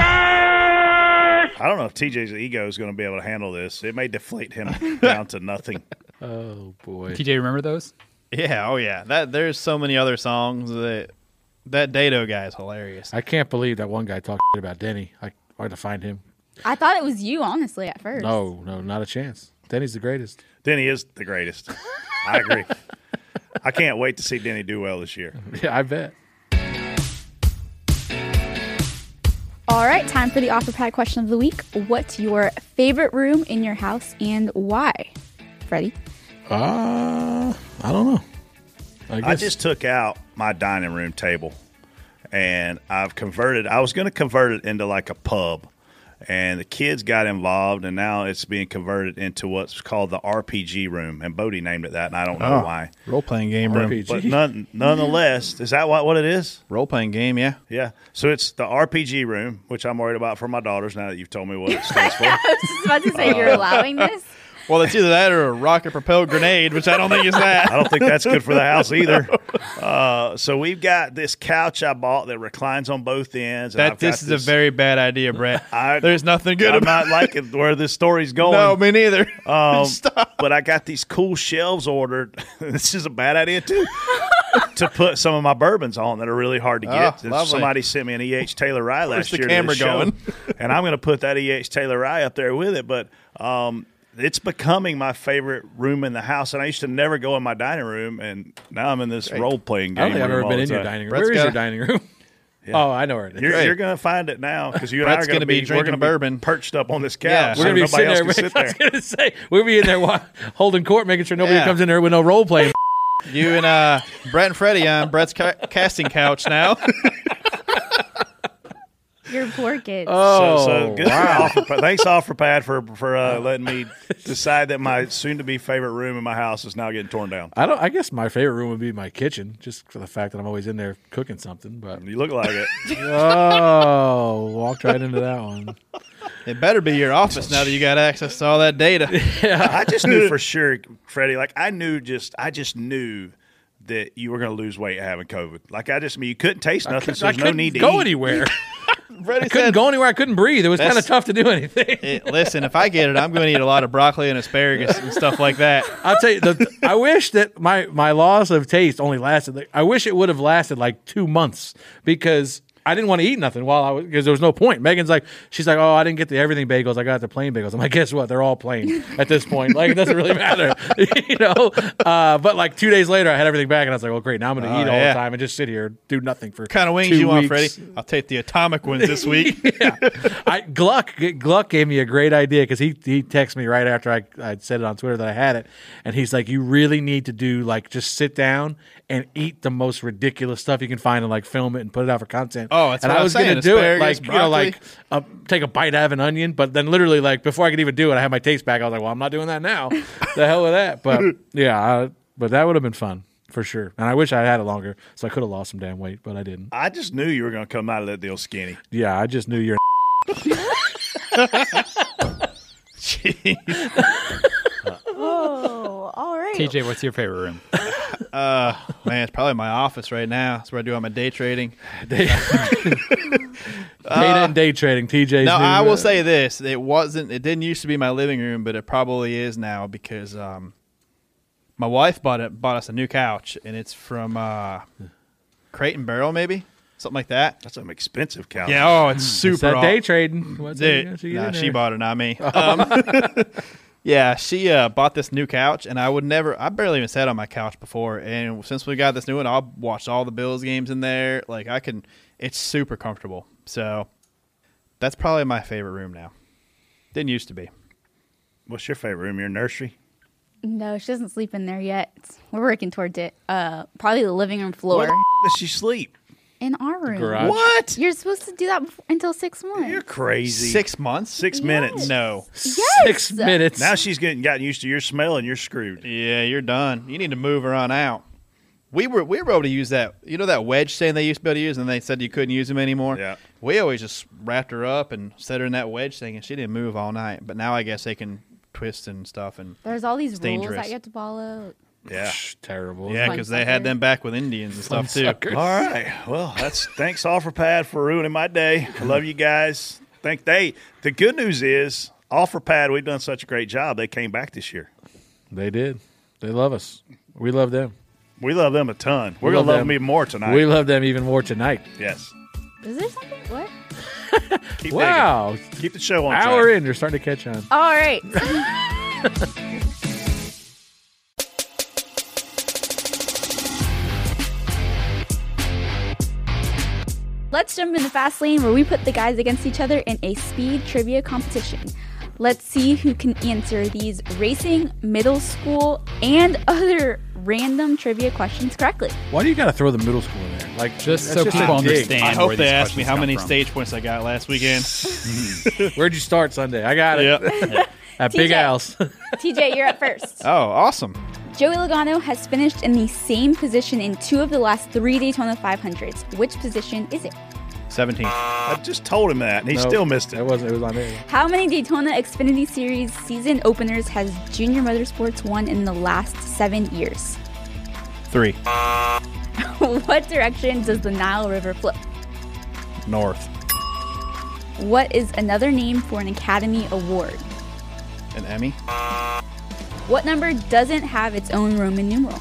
[1.59, 3.83] I don't know if TJ's ego is going to be able to handle this.
[3.83, 5.83] It may deflate him down to nothing.
[6.21, 7.13] Oh boy.
[7.13, 7.93] TJ, remember those?
[8.31, 9.03] Yeah, oh yeah.
[9.03, 11.11] That there's so many other songs that
[11.67, 13.13] that Dato guy is hilarious.
[13.13, 15.13] I can't believe that one guy talked about Denny.
[15.21, 16.19] I hard to find him.
[16.65, 18.23] I thought it was you, honestly, at first.
[18.23, 19.51] No, no, not a chance.
[19.69, 20.43] Denny's the greatest.
[20.63, 21.69] Denny is the greatest.
[22.27, 22.63] I agree.
[23.63, 25.33] I can't wait to see Denny do well this year.
[25.61, 26.13] Yeah, I bet.
[29.74, 31.63] All right, time for the OfferPad question of the week.
[31.88, 34.93] What's your favorite room in your house and why?
[35.65, 35.95] Freddie?
[36.47, 37.51] Uh,
[37.82, 38.21] I don't know.
[39.09, 41.53] I, I just took out my dining room table
[42.32, 43.65] and I've converted.
[43.65, 45.67] I was going to convert it into like a pub,
[46.28, 50.89] and the kids got involved, and now it's being converted into what's called the RPG
[50.89, 51.22] room.
[51.22, 52.91] And Bodie named it that, and I don't know Oh, why.
[53.07, 53.89] Role playing game room.
[53.89, 54.07] RPG.
[54.07, 56.64] But none, nonetheless, is that what, what it is?
[56.70, 57.55] Role playing game, yeah.
[57.70, 57.91] Yeah.
[58.14, 61.30] So it's the RPG room, which I'm worried about for my daughters now that you've
[61.30, 62.26] told me what it stands for.
[62.26, 64.24] I was just about to say, you're allowing this?
[64.70, 67.72] Well, it's either that or a rocket propelled grenade, which I don't think is that.
[67.72, 69.28] I don't think that's good for the house either.
[69.82, 73.76] Uh, so we've got this couch I bought that reclines on both ends.
[73.76, 75.64] That this is a very bad idea, Brett.
[75.74, 78.53] I- There's nothing good I'm about not liking where this story's going.
[78.53, 79.28] No, me neither.
[79.45, 80.36] Um, Stop.
[80.38, 82.41] But I got these cool shelves ordered.
[82.59, 83.86] this is a bad idea too.
[84.76, 87.24] to put some of my bourbons on that are really hard to Oh, get.
[87.26, 87.51] lovely.
[87.51, 88.55] Somebody sent me an E.H.
[88.55, 89.47] Taylor Rye Where's last the year.
[89.47, 90.14] camera to this show, going?
[90.59, 91.70] and I'm going to put that E.H.
[91.70, 92.86] Taylor Rye up there with it.
[92.88, 93.09] But
[93.39, 93.86] um,
[94.18, 96.53] it's becoming my favorite room in the house.
[96.53, 99.32] And I used to never go in my dining room, and now I'm in this
[99.32, 99.95] role playing I game.
[99.95, 101.09] don't think I've room ever been in your dining room.
[101.09, 102.01] Brett's Where is your dining room?
[102.74, 103.41] Oh, I know where it is.
[103.41, 105.45] You're, you're going to find it now because you and Brett's I are going gonna
[105.47, 106.39] be be, drinking we're gonna be bourbon.
[106.39, 107.32] perched up on this couch.
[107.32, 107.55] Yeah.
[107.57, 108.24] We're gonna be sitting there.
[108.24, 110.22] can sit I was gonna say we'll be in there wa-
[110.55, 111.66] holding court, making sure nobody Yeah.
[111.66, 112.72] comes in there with no role playing.
[113.32, 114.01] You and uh,
[114.32, 116.76] Brett and Freddie on Brett's ca- casting couch now.
[119.34, 120.09] Your poor kids.
[120.11, 121.07] Oh, so, so good.
[121.09, 123.86] Offer, thanks, OfferPad, for for uh, letting me
[124.23, 127.51] decide that my soon-to-be favorite room in my house is now getting torn down.
[127.57, 127.81] I don't.
[127.81, 130.45] I guess my favorite room would be my kitchen, just for the fact that I'm
[130.45, 131.79] always in there cooking something.
[131.79, 132.67] But You look like it.
[132.99, 135.75] oh, walked right into that one.
[136.45, 139.07] it better be your office now that you got access to all that data.
[139.43, 140.77] yeah, I just knew for sure,
[141.07, 141.38] Freddie.
[141.38, 143.31] Like I knew, just I just knew
[143.88, 145.59] that you were going to lose weight having COVID.
[145.69, 147.79] Like I just I mean you couldn't taste nothing, so I there's no need to
[147.79, 148.01] go eat.
[148.01, 148.45] anywhere.
[149.24, 150.07] Freddie I couldn't said, go anywhere.
[150.07, 150.66] I couldn't breathe.
[150.66, 151.97] It was kind of tough to do anything.
[152.01, 154.38] "Eh, "Listen, if I get it, I'm going to eat a lot of broccoli and
[154.38, 158.49] asparagus and stuff like that." I'll tell you, the, I wish that my my loss
[158.49, 159.55] of taste only lasted.
[159.55, 163.27] Like, I wish it would have lasted like two months because I didn't want to
[163.27, 164.81] eat nothing while I was because there was no point.
[164.81, 166.97] Megan's like, she's like, oh, I didn't get the everything bagels.
[166.97, 167.73] I got the plain bagels.
[167.73, 168.27] I'm like, guess what?
[168.29, 169.75] They're all plain at this point.
[169.75, 170.73] Like, it doesn't really matter,
[171.27, 171.71] you know.
[172.05, 174.21] Uh, but like two days later, I had everything back, and I was like, well,
[174.21, 174.39] great.
[174.41, 175.13] Now I'm going to Oh, eat all yeah.
[175.13, 177.75] the time and just sit here do nothing for kind of wings you want, weeks.
[177.75, 177.93] Freddie?
[177.95, 179.57] I'll take the atomic ones this week.
[179.81, 179.95] yeah.
[180.47, 184.11] I Gluck Gluck gave me a great idea because he he texted me right after
[184.11, 185.67] I I said it on Twitter that I had it,
[186.05, 188.75] and he's like, "You really need to do like just sit down
[189.09, 192.03] and eat the most ridiculous stuff you can find and like film it and put
[192.03, 194.01] it out for content." Oh, that's and what I I was was gonna do it
[194.01, 194.80] asparagus, like you know like
[195.11, 197.80] uh, take a bite out of an onion, but then literally like before I could
[197.80, 198.82] even do it, I had my taste back.
[198.82, 199.89] I was like, "Well, I'm not doing that now."
[200.36, 201.03] the hell with that.
[201.03, 201.21] But
[201.53, 203.26] yeah, I, but that would have been fun.
[203.51, 205.80] For sure, and I wish I had it longer, so I could have lost some
[205.80, 206.69] damn weight, but I didn't.
[206.71, 208.78] I just knew you were going to come out of that deal skinny.
[208.89, 209.78] Yeah, I just knew you're.
[215.24, 216.55] oh, all right.
[216.55, 217.61] TJ, what's your favorite room?
[218.32, 220.57] Uh, man, it's probably my office right now.
[220.57, 221.74] That's where I do all my day trading.
[222.09, 223.05] Data
[224.09, 225.07] and day trading.
[225.07, 225.45] TJ's.
[225.45, 227.32] No, new, I will uh, say this: it wasn't.
[227.32, 230.74] It didn't used to be my living room, but it probably is now because um,
[231.78, 232.59] my wife bought it.
[232.59, 234.82] Bought us a new couch, and it's from uh,
[235.71, 236.65] Crate and Barrel, maybe
[236.97, 237.61] something like that.
[237.61, 238.69] That's an expensive couch.
[238.69, 238.88] Yeah.
[238.89, 239.53] Oh, it's super.
[239.53, 240.57] It's that day trading.
[240.57, 242.38] What's it- Dude, it nah, she bought it, not me.
[242.38, 242.80] Um,
[244.03, 246.59] yeah, she uh, bought this new couch, and I would never.
[246.59, 249.47] I barely even sat on my couch before, and since we got this new one,
[249.47, 251.41] I'll watch all the Bills games in there.
[251.47, 252.05] Like I can,
[252.37, 253.47] it's super comfortable.
[253.65, 254.07] So
[254.99, 256.31] that's probably my favorite room now.
[257.13, 257.69] Didn't used to be.
[258.67, 259.39] What's your favorite room?
[259.39, 259.97] Your nursery?
[260.63, 262.11] No, she doesn't sleep in there yet.
[262.51, 263.33] We're working towards it.
[263.49, 266.17] Uh, probably the living room floor Where the does she sleep?
[266.64, 267.18] In our room.
[267.20, 267.49] Garage.
[267.49, 267.97] What?
[267.97, 269.89] You're supposed to do that before, until six months.
[269.89, 270.70] You're crazy.
[270.70, 271.30] Six months?
[271.32, 272.07] Six minutes.
[272.07, 272.45] No.
[272.53, 272.78] yes.
[273.05, 273.80] Six minutes.
[273.80, 276.03] Now she's getting gotten used to your smell, and you're screwed.
[276.05, 277.05] Yeah, you're done.
[277.09, 278.24] You need to move her on out.
[278.93, 280.16] We were we were able to use that.
[280.24, 282.22] You know that wedge stand they used to be able to use, and they said
[282.22, 283.18] you couldn't use them anymore.
[283.18, 283.36] Yeah.
[283.59, 286.55] We always just wrapped her up and set her in that wedge thing, and she
[286.55, 287.45] didn't move all night.
[287.45, 288.41] But now I guess they can
[288.74, 290.76] twist and stuff, and There's all these It's rules dangerous.
[290.78, 291.74] that you have to follow.
[292.09, 292.27] Yeah.
[292.27, 293.13] Psh, terrible.
[293.13, 295.25] yeah, because they had them back with Indians and stuff too.
[295.27, 296.13] All right.
[296.27, 298.87] Well, that's thanks OfferPad for ruining my day.
[298.99, 300.01] I love you guys.
[300.21, 300.73] Think they.
[301.01, 302.91] The good news is OfferPad.
[302.91, 303.97] We've done such a great job.
[303.97, 304.89] They came back this year.
[305.51, 305.99] They did.
[306.41, 307.03] They love us.
[307.35, 307.93] We love them.
[308.41, 309.37] We love them a ton.
[309.39, 309.87] We're We gonna love love them.
[309.87, 310.53] them even more tonight.
[310.53, 311.81] We love them even more tonight.
[311.99, 312.33] yes.
[312.83, 313.39] Is there something?
[313.47, 313.69] What?
[314.79, 315.51] Keep Wow.
[315.53, 315.69] digging.
[315.79, 316.33] Keep the show on.
[316.35, 316.77] Hour track.
[316.77, 317.63] in, you're starting to catch on.
[317.71, 318.21] All right.
[327.53, 330.17] Let's jump in the fast lane where we put the guys against each other in
[330.23, 331.81] a speed trivia competition.
[332.39, 339.11] Let's see who can answer these racing, middle school, and other random trivia questions correctly.
[339.29, 340.77] Why do you got to throw the middle school in there?
[340.79, 342.23] Like Just so a people understand.
[342.23, 343.45] I hope where they these ask me how many from.
[343.45, 344.83] stage points I got last weekend.
[345.95, 346.83] Where'd you start Sunday?
[346.83, 347.69] I got it.
[347.71, 347.91] yep.
[348.17, 348.95] At Big Al's.
[348.95, 350.41] TJ, you're up first.
[350.43, 351.13] Oh, awesome.
[351.57, 355.55] Joey Logano has finished in the same position in two of the last three Daytona
[355.55, 356.35] 500s.
[356.35, 357.33] Which position is it?
[357.89, 358.25] 17.
[358.25, 360.39] I just told him that, and he No, still missed it.
[360.39, 360.71] It wasn't.
[360.71, 361.15] It was on there.
[361.27, 366.87] How many Daytona Xfinity Series season openers has Junior Motorsports won in the last seven
[366.87, 367.37] years?
[368.25, 368.53] Three.
[369.77, 371.91] what direction does the Nile River flow?
[373.05, 373.45] North.
[374.79, 377.37] What is another name for an Academy Award?
[378.35, 378.73] An Emmy.
[380.07, 382.39] What number doesn't have its own Roman numeral?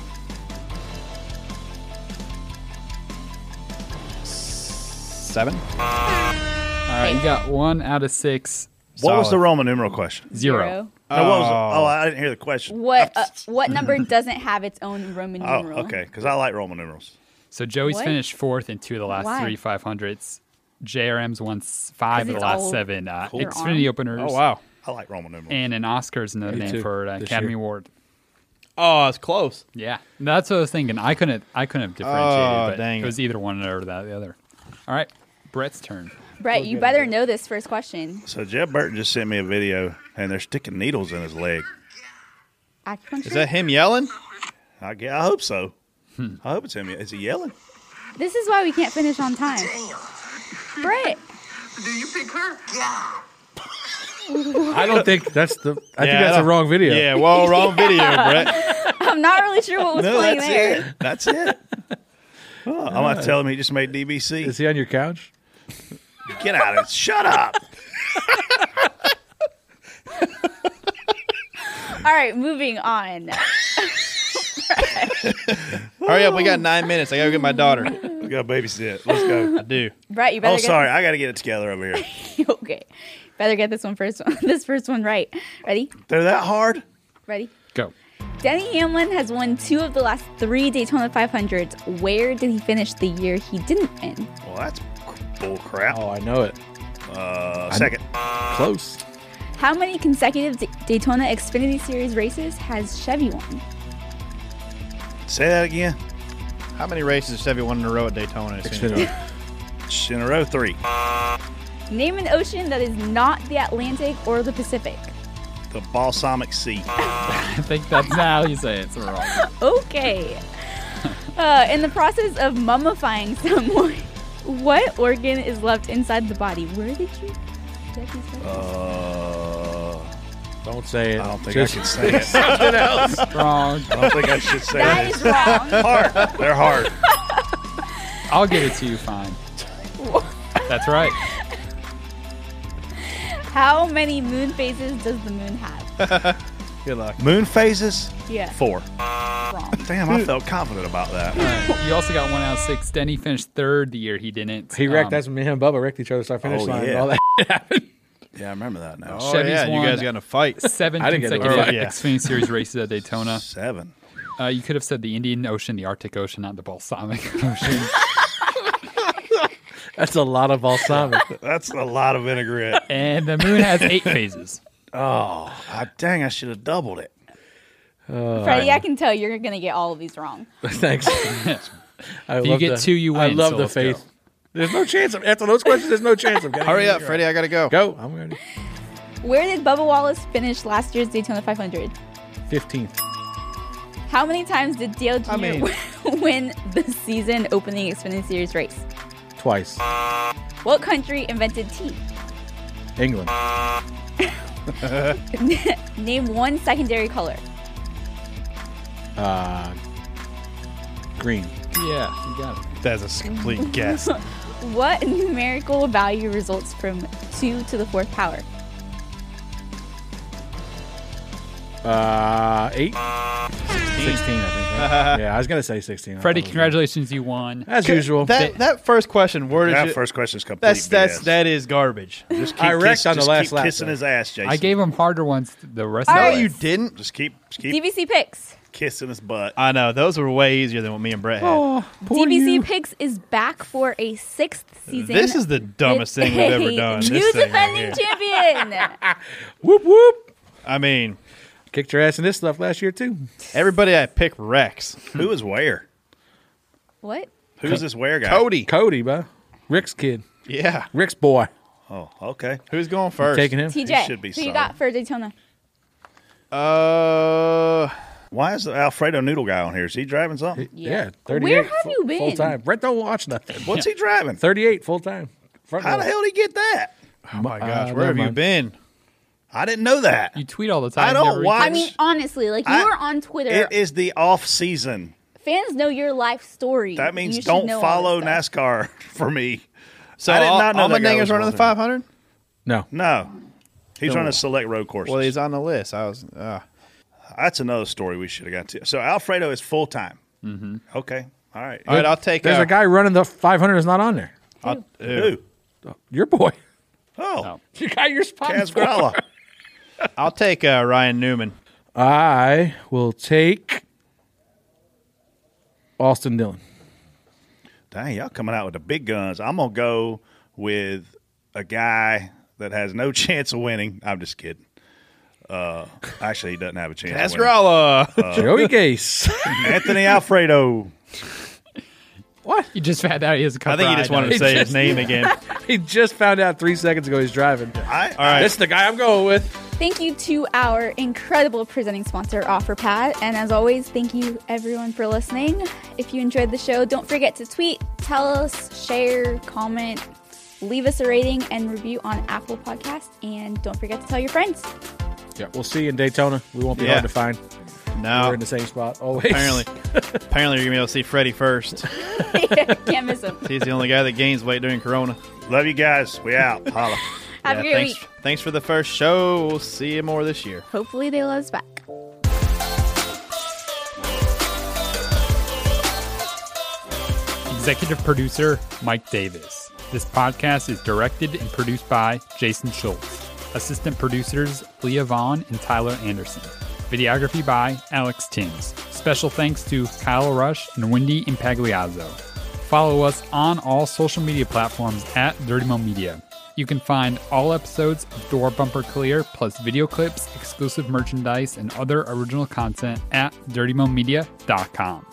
[4.24, 5.54] Seven.
[5.54, 8.68] All right, you got one out of six.
[9.00, 9.42] What was the Solid.
[9.42, 10.34] Roman numeral question?
[10.36, 10.88] Zero.
[11.10, 11.50] No, what was?
[11.50, 12.80] Oh, I didn't hear the question.
[12.80, 15.58] What uh, what number doesn't have its own Roman numeral?
[15.58, 15.78] Oh, numeral?
[15.86, 17.16] okay, because I like Roman numerals.
[17.50, 18.04] So Joey's What?
[18.04, 19.42] finished fourth in two of the last Why?
[19.42, 20.40] three 500s.
[20.84, 23.40] JRM's won s- five of the it's last all seven uh, Cool.
[23.40, 24.20] Xfinity openers.
[24.22, 24.60] Oh, wow.
[24.86, 25.52] I like Roman numerals.
[25.52, 27.58] And an Oscar's another Me name too, for an this Academy year.
[27.58, 27.88] Award.
[28.76, 29.64] Oh, it's close.
[29.74, 30.98] Yeah, that's what I was thinking.
[30.98, 31.44] I couldn't.
[31.54, 33.06] I couldn't have differentiated, Oh, but dang it it.
[33.06, 34.34] was either one or that the other.
[34.88, 35.10] All right,
[35.52, 36.10] Brett's turn.
[36.40, 38.26] Brett, you better know this first question.
[38.26, 41.62] So Jeff Burton just sent me a video, and they're sticking needles in his leg.
[42.86, 43.26] Acupuncture?
[43.26, 44.08] Is that him yelling?
[44.80, 45.74] I, gue- I hope so.
[46.16, 46.36] Hmm.
[46.42, 46.88] I hope it's him.
[46.90, 47.52] Is he yelling?
[48.16, 49.60] This is why we can't finish on time.
[50.82, 51.18] Brett,
[51.84, 52.58] Do you pick her?
[52.74, 53.20] Yeah.
[54.30, 55.72] I don't think that's the.
[55.98, 56.94] I Yeah, think that's I the wrong video.
[56.94, 58.94] Yeah, well, wrong video, Brett.
[59.00, 60.76] I'm not really sure what was no, playing that's there.
[60.78, 60.84] it.
[61.00, 61.58] That's it.
[62.66, 64.46] Oh, I'm gonna tell him he just made DBC.
[64.46, 65.32] Is he on your couch?
[66.42, 66.90] Get out of it!
[66.90, 67.56] Shut up!
[72.04, 73.28] All right, moving on.
[76.06, 77.12] Hurry up, we got nine minutes.
[77.12, 77.84] I gotta get my daughter.
[78.22, 79.04] We got to babysit.
[79.06, 79.58] Let's go.
[79.58, 79.90] I do.
[80.10, 80.34] Right.
[80.34, 80.88] you better Oh, get sorry.
[80.88, 82.04] I got to get it together over here.
[82.48, 82.82] Okay.
[83.38, 84.20] Better get this one first.
[84.24, 84.36] One.
[84.42, 85.32] This first one right.
[85.66, 85.90] Ready?
[86.08, 86.82] They're that hard?
[87.26, 87.48] Ready?
[87.74, 87.92] Go.
[88.38, 92.00] Denny Hamlin has won two of the last three Daytona 500s.
[92.00, 94.26] Where did he finish the year he didn't win?
[94.46, 94.80] Well, that's
[95.40, 95.98] bull crap.
[95.98, 96.58] Oh, I know it.
[97.10, 98.02] Uh, second.
[98.56, 98.96] Close.
[99.56, 103.60] How many consecutive D- Daytona Xfinity Series races has Chevy won?
[105.26, 105.96] Say that again.
[106.82, 108.60] How many races has Chevy won in a row at Daytona?
[108.60, 110.10] Xfinity.
[110.10, 110.74] In a row, three.
[111.92, 114.98] Name an ocean that is not the Atlantic or the Pacific.
[115.72, 116.82] The balsamic sea.
[116.88, 118.86] I think that's how you say it.
[118.86, 119.22] It's wrong.
[119.62, 120.36] Okay.
[121.36, 123.92] Uh, in the process of mummifying someone,
[124.64, 126.66] what organ is left inside the body?
[126.66, 127.32] Where did you?
[127.94, 128.42] get these?
[128.44, 129.31] Uh,
[130.64, 131.20] Don't say it.
[131.20, 132.24] I don't think Just I can say it.
[132.24, 133.16] Something else.
[133.34, 133.82] Wrong.
[133.90, 135.16] I don't think I should say That it.
[135.16, 135.82] is wrong.
[135.82, 136.38] hard.
[136.38, 136.92] They're hard.
[138.32, 138.96] I'll give it to you.
[138.96, 139.32] Fine.
[140.68, 141.12] That's right.
[143.52, 146.36] How many moon phases does the moon have?
[146.84, 147.20] Good luck.
[147.22, 148.10] Moon phases?
[148.28, 148.50] Yeah.
[148.50, 148.82] Four.
[148.98, 149.74] Wrong.
[149.86, 151.36] Damn, I felt confident about that.
[151.86, 152.90] You also got one out of six.
[152.90, 154.74] Denny finished third the year he didn't.
[154.74, 155.06] He wrecked.
[155.06, 156.22] Um, that's when me and Bubba wrecked each other.
[156.22, 156.84] So I finished Oh, line.
[156.84, 156.90] yeah.
[156.90, 157.88] and All that happened.
[158.38, 159.18] Yeah, I remember that now.
[159.20, 160.62] Oh, Chevy's yeah, you won guys got in a fight.
[160.70, 161.74] Seven I didn't get it consecutive right.
[161.74, 161.86] Yeah.
[161.86, 163.40] Xfinity Series races at Daytona.
[163.40, 163.92] Seven.
[164.40, 167.80] Uh, you could have said the Indian Ocean, the Arctic Ocean, not the Balsamic Ocean.
[169.96, 171.20] That's a lot of balsamic.
[171.42, 172.86] That's a lot of vinaigrette.
[172.90, 174.62] and the moon has eight phases.
[174.94, 177.12] Oh, I, dang, I should have doubled it.
[178.06, 180.46] Freddie, I can tell you're gonna get all of these wrong.
[180.62, 181.06] Thanks.
[182.26, 183.22] I If you get the, two, you win.
[183.22, 183.94] I love so the let's go.
[184.52, 184.58] Faith.
[184.60, 185.88] There's no chance of after those questions.
[185.88, 187.06] There's no chance of getting Hurry up, right.
[187.06, 187.24] Freddie.
[187.24, 187.68] I gotta go.
[187.68, 187.96] Go.
[187.98, 188.36] I'm ready.
[189.22, 191.90] Where did Bubba Wallace finish last year's Daytona 500?
[192.48, 192.98] Fifteenth.
[194.08, 195.30] How many times did Dale Jr.
[195.30, 195.68] I mean-
[196.20, 198.78] win the season opening Xfinity Series race?
[199.38, 199.78] Twice.
[200.64, 201.96] What country invented tea?
[202.98, 203.30] England.
[205.96, 207.36] Name one secondary color.
[209.16, 209.72] Uh,
[211.18, 211.46] green.
[211.76, 212.66] Yeah, you got it.
[212.82, 214.08] That's a complete guess.
[214.72, 217.06] What numerical value results from
[217.38, 218.38] 2 to the fourth power?
[221.84, 222.94] Uh, eight.
[222.94, 224.38] Sixteen.
[224.38, 224.68] I think.
[224.78, 225.16] Right?
[225.20, 226.16] yeah, I was gonna say sixteen.
[226.16, 227.64] I Freddie, thought it was- congratulations, you won.
[227.66, 228.24] As usual.
[228.26, 229.92] That that first question, where did That you?
[229.92, 231.24] first question is complete That's that's BS.
[231.24, 232.24] that is garbage.
[232.30, 233.90] Just keep I wrecked kiss- on the just last keep lap, kissing though.
[233.92, 234.50] his ass, Jason.
[234.50, 236.30] I gave him harder ones the rest All of right.
[236.30, 236.96] No, the you didn't.
[236.96, 238.51] Just keep, just keep DBC picks.
[238.72, 239.52] Kissing his butt.
[239.56, 241.48] I know those were way easier than what me and Brett had.
[241.48, 242.62] Oh, poor DBC you.
[242.62, 245.14] picks is back for a sixth season.
[245.14, 247.00] This is the dumbest thing we've ever done.
[247.00, 248.90] New This thing right defending champion.
[249.62, 250.36] Whoop whoop.
[250.66, 251.18] I mean,
[251.72, 253.16] Kicked your ass in this stuff last year too.
[253.54, 254.94] everybody I pick Rex.
[255.14, 255.86] Who is where?
[257.00, 257.28] what?
[257.60, 258.28] Who's this where guy?
[258.28, 258.64] Cody.
[258.64, 259.24] Cody, bro.
[259.68, 260.22] Rick's kid.
[260.46, 260.86] Yeah.
[260.92, 261.46] Rick's boy.
[261.88, 262.58] Oh, okay.
[262.70, 263.38] Who's going first?
[263.38, 263.70] Taking him.
[263.70, 264.54] TJ, should be who you solid.
[264.54, 265.32] got for Daytona?
[266.50, 267.88] Uh,
[268.32, 269.84] Why is the Alfredo Noodle guy on here?
[269.84, 270.68] Is he driving something?
[270.72, 271.10] Yeah.
[271.26, 272.18] Where 38 have you been?
[272.18, 272.60] Full time.
[272.60, 273.62] Brett don't watch nothing.
[273.66, 274.36] What's he driving?
[274.36, 275.28] 38 full time.
[275.64, 275.98] Front How row.
[275.98, 276.86] the hell did he get that?
[277.34, 278.34] Oh my Uh, gosh, never where have you mind.
[278.34, 278.72] been?
[279.52, 280.36] I didn't know that.
[280.36, 281.10] You tweet all the time.
[281.10, 281.62] I don't never- watch.
[281.62, 283.50] I mean, honestly, like you I- are on Twitter.
[283.50, 285.14] It is the off season.
[285.44, 286.96] Fans know your life story.
[286.96, 288.54] That means You should don't know all follow this stuff.
[288.54, 289.60] NASCAR for me.
[290.16, 291.56] So I did Al- not know that guy was running the Walter.
[291.58, 292.02] 500.
[292.64, 292.86] No.
[292.90, 293.28] No,
[294.00, 294.16] he's No.
[294.20, 295.08] running select road course.
[295.10, 295.92] Well, he's on the list.
[295.94, 296.24] I was.
[296.24, 296.60] Uh,
[297.36, 298.84] That's another story we should have got to.
[298.86, 300.18] So Alfredo is full time.
[300.44, 300.76] Mm-hmm.
[300.96, 301.80] Okay, all right.
[301.86, 302.42] all right, I'll take.
[302.42, 304.32] There's uh, a guy running the 500 is not on there.
[304.64, 305.38] I'll- Who?
[306.10, 306.50] Your boy.
[307.18, 308.52] Oh, You got your spot.
[308.54, 309.22] Kaz
[310.16, 311.52] I'll take uh, Ryan Newman.
[311.94, 313.82] I will take
[315.98, 316.60] Austin Dillon.
[317.90, 319.40] Dang, y'all coming out with the big guns.
[319.40, 320.20] I'm gonna go
[320.56, 321.14] with
[321.54, 324.00] a guy that has no chance of winning.
[324.04, 324.64] I'm just kidding.
[325.48, 325.86] Uh,
[326.20, 327.34] actually, he doesn't have a chance.
[327.34, 327.46] of winning.
[327.52, 328.34] Kaz Grala.
[328.36, 329.30] Joey Gase.
[329.66, 330.90] Anthony Alfredo.
[332.42, 332.66] What?
[332.72, 334.56] You just found out he has a I couple think he just wanted to say
[334.58, 335.30] his name again.
[335.68, 337.70] he just found out three seconds ago he's driving.
[337.76, 338.42] I, All right.
[338.42, 339.48] This is the guy I'm going with.
[339.78, 343.14] Thank you to our incredible presenting sponsor, OfferPad.
[343.22, 345.66] And as always, thank you everyone for listening.
[345.98, 350.00] If you enjoyed the show, don't forget to tweet, tell us, share, comment,
[350.60, 353.08] leave us a rating and review on Apple Podcast.
[353.22, 354.62] And don't forget to tell your friends.
[355.38, 356.42] Yeah, we'll see you in Daytona.
[356.54, 356.92] We won't be Yeah.
[356.92, 357.38] hard to find.
[357.98, 359.26] No, We're in the same spot always.
[359.26, 359.64] apparently,
[359.94, 361.84] apparently you're gonna be able to see Freddie first.
[362.86, 363.38] Can't miss them.
[363.48, 365.16] He's the only guy that gains weight during Corona.
[365.50, 366.20] love you guys.
[366.22, 366.66] We out.
[366.70, 366.96] Holla.
[367.44, 368.08] Have a great thanks, week.
[368.22, 369.46] thanks for the first show.
[369.46, 370.60] We'll see you more this year.
[370.72, 371.64] Hopefully, they let us back.
[377.50, 379.70] Executive producer Mike Davis.
[379.92, 383.21] This podcast is directed and produced by Jason Schultz.
[383.54, 386.42] Assistant producers Leah Vaughn and Tyler Anderson.
[386.90, 388.74] Videography by Alex Timms.
[388.90, 392.06] Special thanks to Kyle Rush and Wendy Impagliazzo.
[392.68, 396.22] Follow us on all social media platforms at Dirty Mo Media.
[396.56, 401.72] You can find all episodes of Door Bumper Clear, plus video clips, exclusive merchandise, and
[401.74, 405.06] other original content at dirtymomedia.com.